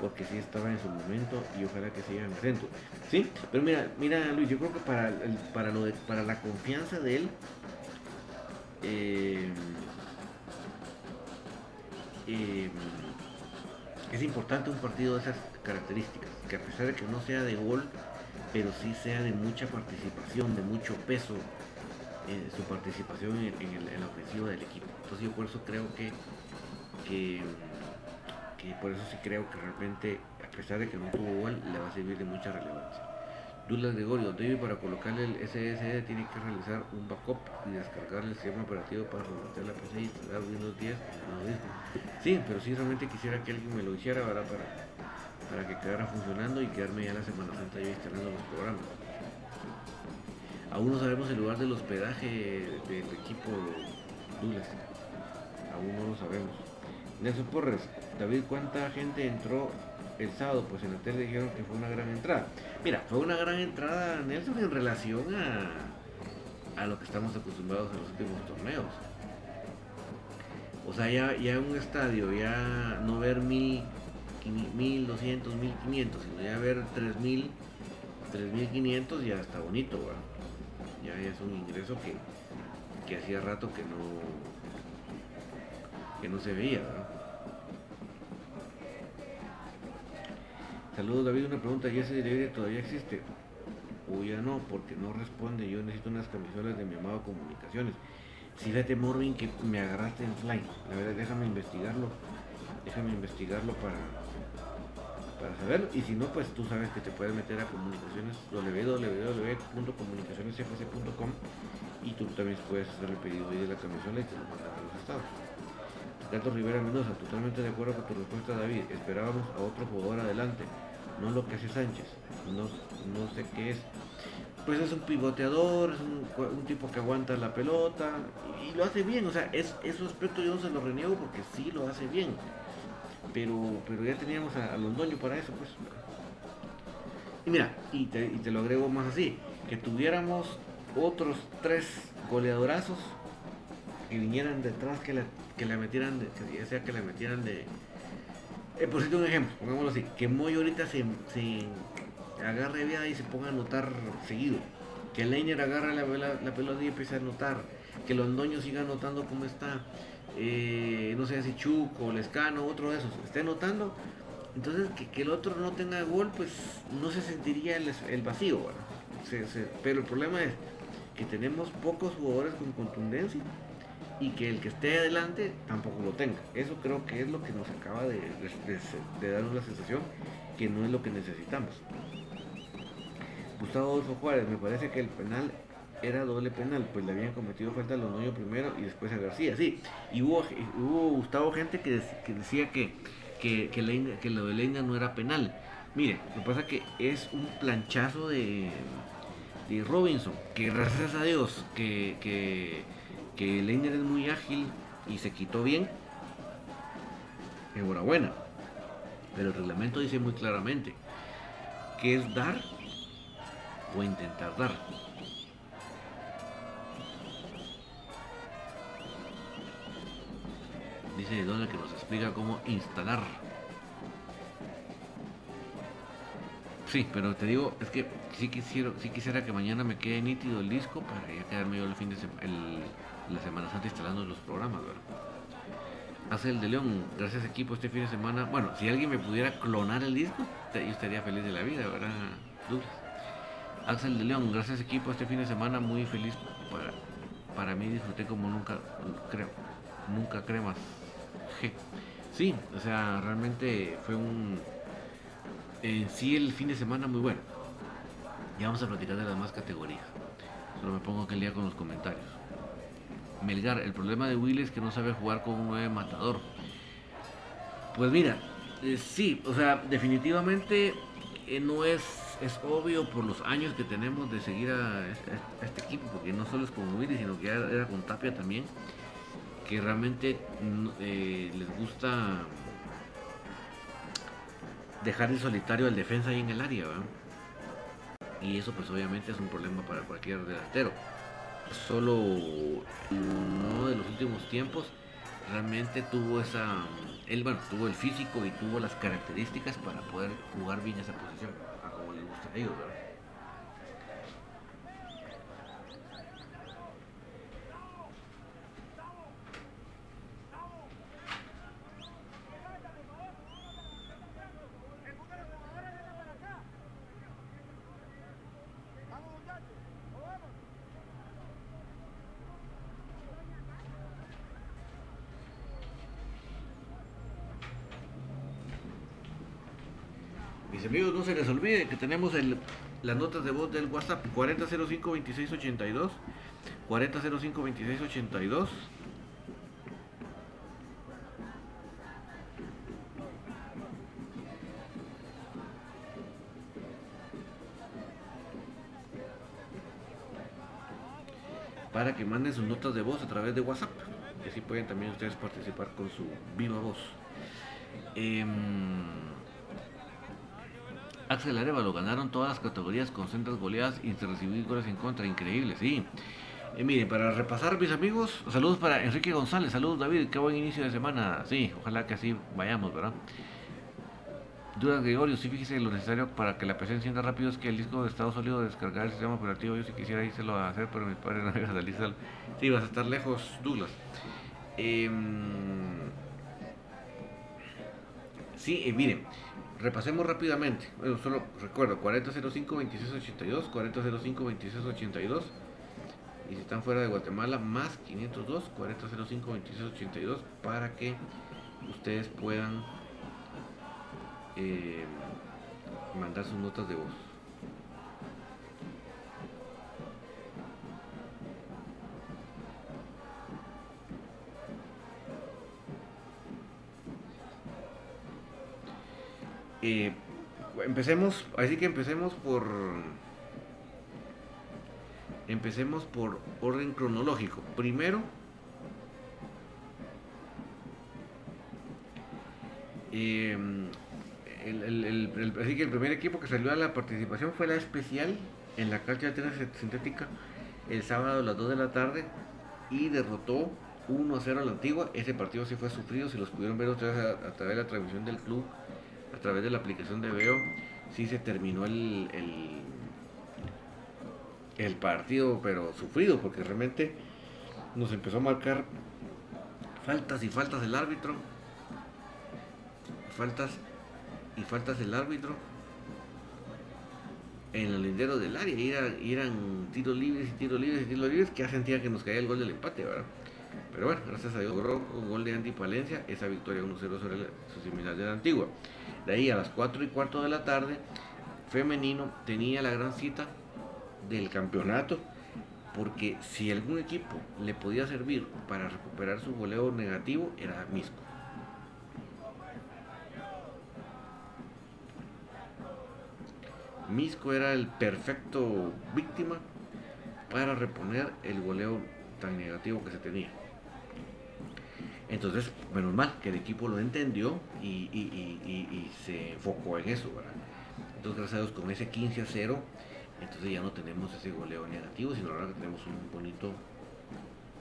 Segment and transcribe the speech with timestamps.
[0.00, 2.68] porque sí estaba en su momento y ojalá que siga en el centro.
[3.08, 6.40] Sí, pero mira, mira Luis, yo creo que para, el, para, lo de, para la
[6.40, 7.28] confianza de él,
[8.82, 9.48] eh,
[12.26, 12.70] eh,
[14.12, 17.54] es importante un partido de esas características, que a pesar de que no sea de
[17.54, 17.84] gol,
[18.52, 21.36] pero sí sea de mucha participación, de mucho peso,
[22.28, 24.86] eh, su participación en, el, ofensivo del equipo.
[25.02, 26.12] Entonces yo por eso creo que,
[27.08, 27.42] que,
[28.80, 31.88] por eso sí creo que realmente, a pesar de que no tuvo gol, le va
[31.88, 33.02] a servir de mucha relevancia.
[33.68, 38.34] Douglas Gregorio, David para colocarle el SSD tiene que realizar un backup y descargar el
[38.34, 40.96] sistema operativo para formatear la PC y instalar Windows 10
[42.22, 46.60] Sí, pero sí realmente quisiera que alguien me lo hiciera para, para que quedara funcionando
[46.60, 49.01] y quedarme ya la Semana Santa yo instalando los programas.
[50.72, 52.26] Aún no sabemos el lugar del hospedaje
[52.88, 53.50] del equipo
[54.40, 54.66] Douglas.
[55.74, 56.50] Aún no lo sabemos.
[57.20, 57.82] Nelson Porres,
[58.18, 59.70] David, ¿cuánta gente entró
[60.18, 60.66] el sábado?
[60.68, 62.46] Pues en la tele dijeron que fue una gran entrada.
[62.82, 67.98] Mira, fue una gran entrada, Nelson, en relación a, a lo que estamos acostumbrados en
[67.98, 68.86] los últimos torneos.
[70.88, 73.82] O sea, ya, ya un estadio, ya no ver mil,
[74.74, 77.50] mil doscientos, mil quinientos, sino ya ver tres mil,
[78.32, 79.98] tres mil quinientos, ya está bonito,
[81.04, 82.14] Ya, es un ingreso que,
[83.06, 84.20] que hacía rato que no,
[86.20, 86.80] que no se veía,
[90.94, 93.22] Saludos David, una pregunta, ¿y ese delivery todavía existe?
[94.12, 97.94] O ya no, porque no responde, yo necesito unas camisolas de mi amado Comunicaciones.
[98.58, 100.60] Fíjate Morvin que me agarraste en fly,
[100.90, 102.08] la verdad déjame investigarlo,
[102.84, 103.96] déjame investigarlo para,
[105.42, 111.30] para saberlo, y si no pues tú sabes que te puedes meter a comunicaciones www.comunicacionesfc.com
[112.04, 114.82] y tú también puedes hacer el pedido de la camisola y te lo mandan a
[114.86, 115.24] los estados.
[116.30, 118.82] Gato Rivera Mendoza, totalmente de acuerdo con tu respuesta, David.
[118.90, 120.62] Esperábamos a otro jugador adelante,
[121.20, 122.06] no lo que hace Sánchez.
[122.46, 123.78] No, no sé qué es.
[124.64, 126.24] Pues es un pivoteador, es un,
[126.66, 128.12] tipo que aguanta la pelota
[128.62, 129.26] y, lo hace bien.
[129.26, 132.36] O sea, es, ese aspecto yo no se lo reniego porque sí lo hace bien.
[133.32, 135.70] Pero, pero ya teníamos a, Londoño para eso, pues.
[137.46, 139.36] Y mira, y te, y te lo agrego más así,
[139.68, 140.58] que tuviéramos
[140.96, 141.86] otros tres
[142.30, 142.98] goleadorazos
[144.08, 145.22] que vinieran detrás, que le,
[145.56, 147.64] que le metieran, de, que ya sea que le metieran de...
[148.78, 151.66] Eh, un ejemplo, pongámoslo así, que Moy ahorita se, se
[152.44, 153.90] agarre viada y se ponga a anotar
[154.26, 154.56] seguido.
[155.14, 156.04] Que Leiner agarre la,
[156.42, 157.62] la, pelota y empiece a anotar.
[158.06, 159.80] Que Londoño siga anotando como está.
[160.36, 163.94] Eh, no sé si Chuco, Lescano, otro de esos, esté anotando.
[164.54, 166.50] Entonces, que, el otro no tenga gol, pues
[167.00, 168.60] no se sentiría el, vacío.
[169.82, 170.52] pero el problema es
[171.16, 173.40] que tenemos pocos jugadores con contundencia
[174.20, 176.38] y que el que esté adelante tampoco lo tenga.
[176.54, 178.20] Eso creo que es lo que nos acaba de,
[179.20, 180.00] darnos la sensación
[180.58, 181.70] que no es lo que necesitamos.
[183.58, 185.50] Gustavo Adolfo Juárez, me parece que el penal
[186.02, 189.56] era doble penal, pues le habían cometido falta a Londoño primero y después a García,
[189.56, 189.80] sí.
[190.12, 190.44] Y hubo,
[190.78, 192.00] hubo Gustavo gente que,
[192.32, 192.94] decía que,
[193.40, 195.54] que, que, lo de Leina no era penal.
[195.94, 198.70] Mire, lo que pasa que es un planchazo de,
[199.68, 202.82] de Robinson, que gracias a Dios que, que
[203.36, 204.66] que Leiner es muy ágil
[205.08, 205.88] y se quitó bien,
[207.74, 208.32] enhorabuena.
[209.34, 210.94] Pero el reglamento dice muy claramente
[212.00, 212.60] que es dar
[213.96, 214.72] o intentar dar.
[221.16, 223.20] Dice Donald que nos explica cómo instalar.
[226.86, 230.60] Sí, pero te digo, es que sí quisiera, sí quisiera que mañana me quede nítido
[230.60, 232.40] el disco para ya quedarme yo el fin de semana,
[233.30, 235.00] la Semana Santa instalando los programas, ¿verdad?
[236.30, 238.44] Hace el de León, gracias equipo este fin de semana.
[238.44, 240.44] Bueno, si alguien me pudiera clonar el disco,
[240.74, 242.10] yo estaría feliz de la vida, ¿verdad?
[243.86, 246.34] Axel de León, gracias equipo este fin de semana, muy feliz
[246.70, 246.92] para,
[247.56, 248.78] para mí, disfruté como nunca,
[249.30, 249.48] creo,
[250.14, 250.76] nunca cremas.
[252.34, 254.58] Sí, o sea, realmente fue un,
[255.82, 257.40] en sí el fin de semana muy bueno.
[258.58, 260.04] Ya vamos a platicar de las demás categorías.
[260.80, 262.24] Solo me pongo aquel día con los comentarios.
[263.42, 266.40] Melgar, el problema de Will es que no sabe jugar con un 9 matador.
[267.96, 268.36] Pues mira,
[268.82, 270.94] eh, sí, o sea, definitivamente
[271.46, 272.02] eh, no es,
[272.40, 275.06] es obvio por los años que tenemos de seguir a,
[275.62, 278.64] este equipo, porque no solo es con Willy, sino que era, con Tapia también,
[279.72, 280.36] que realmente
[281.00, 282.42] eh, les gusta
[285.02, 286.84] dejar en solitario al defensa ahí en el área,
[288.42, 290.92] Y eso pues obviamente es un problema para cualquier delantero
[291.86, 294.84] solo uno de los últimos tiempos
[295.50, 296.84] realmente tuvo esa
[297.26, 301.50] él bueno tuvo el físico y tuvo las características para poder jugar bien esa posición
[301.82, 302.92] a como le gusta a ellos ¿verdad?
[330.92, 332.56] amigos, no se les olvide que tenemos el,
[333.04, 336.10] las notas de voz del WhatsApp 4005-2682.
[336.88, 338.68] 4005-2682.
[351.92, 353.90] para que manden sus notas de voz a través de WhatsApp.
[354.44, 356.24] Y así pueden también ustedes participar con su
[356.56, 356.96] viva voz.
[358.16, 358.44] Eh,
[361.32, 365.26] Axel Arevalo ganaron todas las categorías con centros goleadas y se recibir goles en contra.
[365.26, 366.04] Increíble, sí.
[366.76, 370.84] Eh, miren, para repasar, mis amigos, saludos para Enrique González, saludos David, qué buen inicio
[370.84, 371.42] de semana.
[371.44, 373.12] Sí, ojalá que así vayamos, ¿verdad?
[374.76, 377.76] Dudas Gregorio, sí fíjese lo necesario para que la PC encienda rápido es que el
[377.76, 380.88] disco de estado sólido de descargar el sistema operativo, yo si quisiera lo a hacer,
[380.90, 381.94] pero mi padre no me a salir.
[382.58, 383.90] Sí, vas a estar lejos, Douglas.
[384.78, 386.10] Em,
[388.56, 389.26] sí, eh, miren,
[389.82, 390.88] repasemos rápidamente.
[390.98, 395.42] Bueno, solo recuerdo 4005-2682, 4005-2682.
[396.50, 401.16] Y si están fuera de Guatemala, más 502 4005-2682 para que
[401.88, 402.84] ustedes puedan
[404.56, 405.04] eh,
[406.18, 407.31] mandar sus notas de voz.
[419.82, 422.64] Empecemos, así que empecemos por
[425.48, 427.60] empecemos por orden cronológico.
[427.76, 428.20] Primero,
[433.12, 433.56] eh,
[434.64, 438.38] el, así que el primer equipo que salió a la participación fue la especial
[438.76, 440.28] en la cancha de tenis sintética
[440.88, 442.24] el sábado a las 2 de la tarde
[442.90, 443.70] y derrotó
[444.08, 445.10] 1 a 0 a la antigua.
[445.14, 448.24] Ese partido sí fue sufrido, si los pudieron ver a, a, través de la transmisión
[448.24, 448.64] del club,
[449.34, 450.56] a través de la aplicación de Veo,
[451.14, 452.28] sí se terminó el,
[454.78, 457.14] el, partido, pero sufrido, porque realmente
[457.94, 458.84] nos empezó a marcar
[460.04, 461.34] faltas y faltas del árbitro.
[463.36, 463.70] Faltas
[464.56, 465.56] y faltas del árbitro
[467.72, 468.74] en el lindero del área.
[468.74, 472.02] Y, era, y eran tiros libres y tiros libres y tiros libres que ya sentía
[472.02, 473.24] que nos caía el gol del empate, ¿verdad?
[473.92, 477.36] Pero bueno, gracias a Dios gol de Andy Palencia, esa victoria 1-0 sobre
[477.72, 478.66] su similar de la antigua.
[479.26, 480.98] De ahí a las 4 y cuarto de la tarde,
[481.68, 483.46] femenino tenía la gran cita
[484.28, 485.18] del campeonato,
[485.94, 491.22] porque si algún equipo le podía servir para recuperar su goleo negativo, era Misco.
[497.10, 499.58] Misco era el perfecto víctima
[500.50, 502.00] para reponer el goleo
[502.40, 503.61] tan negativo que se tenía.
[505.32, 510.28] Entonces, menos mal que el equipo lo entendió y, se enfocó en eso.
[510.36, 510.52] ¿verdad?
[511.16, 512.78] Entonces, gracias a Dios, con ese 15 a 0,
[513.40, 516.72] entonces ya no tenemos ese goleo negativo, sino ahora tenemos un bonito,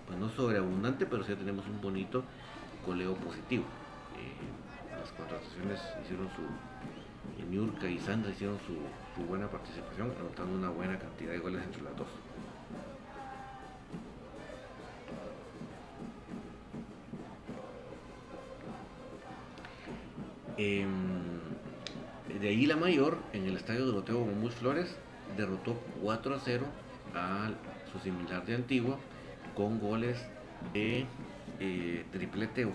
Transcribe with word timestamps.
pues 0.08 0.18
no 0.18 0.30
sobreabundante, 0.30 1.06
pero 1.06 1.26
sí 1.26 1.36
tenemos 1.36 1.68
un 1.68 1.82
bonito 1.82 2.24
goleo 2.86 3.16
positivo. 3.16 3.66
Eh, 4.16 4.98
las 4.98 5.12
contrataciones 5.12 5.82
hicieron 6.04 6.30
su, 6.30 7.44
Miurka 7.50 7.90
y 7.90 8.00
Sandra 8.00 8.32
hicieron 8.32 8.60
su, 8.60 8.78
su, 9.14 9.28
buena 9.28 9.48
participación, 9.48 10.14
anotando 10.18 10.58
una 10.58 10.70
buena 10.70 10.98
cantidad 10.98 11.34
de 11.34 11.40
goles 11.40 11.62
entre 11.64 11.82
las 11.82 11.98
dos. 11.98 12.08
Eh, 20.64 20.86
de 22.40 22.48
ahí 22.48 22.68
la 22.68 22.76
mayor, 22.76 23.18
en 23.34 23.46
el 23.46 23.58
estadio 23.58 23.88
de 23.88 23.94
Loteo 23.94 24.24
Momus 24.24 24.54
Flores, 24.54 24.96
derrotó 25.36 25.74
4 26.04 26.36
a 26.36 26.40
0 26.40 26.66
a 27.16 27.50
su 27.92 27.98
similar 27.98 28.46
de 28.46 28.54
Antigua 28.54 29.00
con 29.56 29.80
goles 29.80 30.24
de 30.72 31.08
eh, 31.60 32.06
triplete 32.12 32.66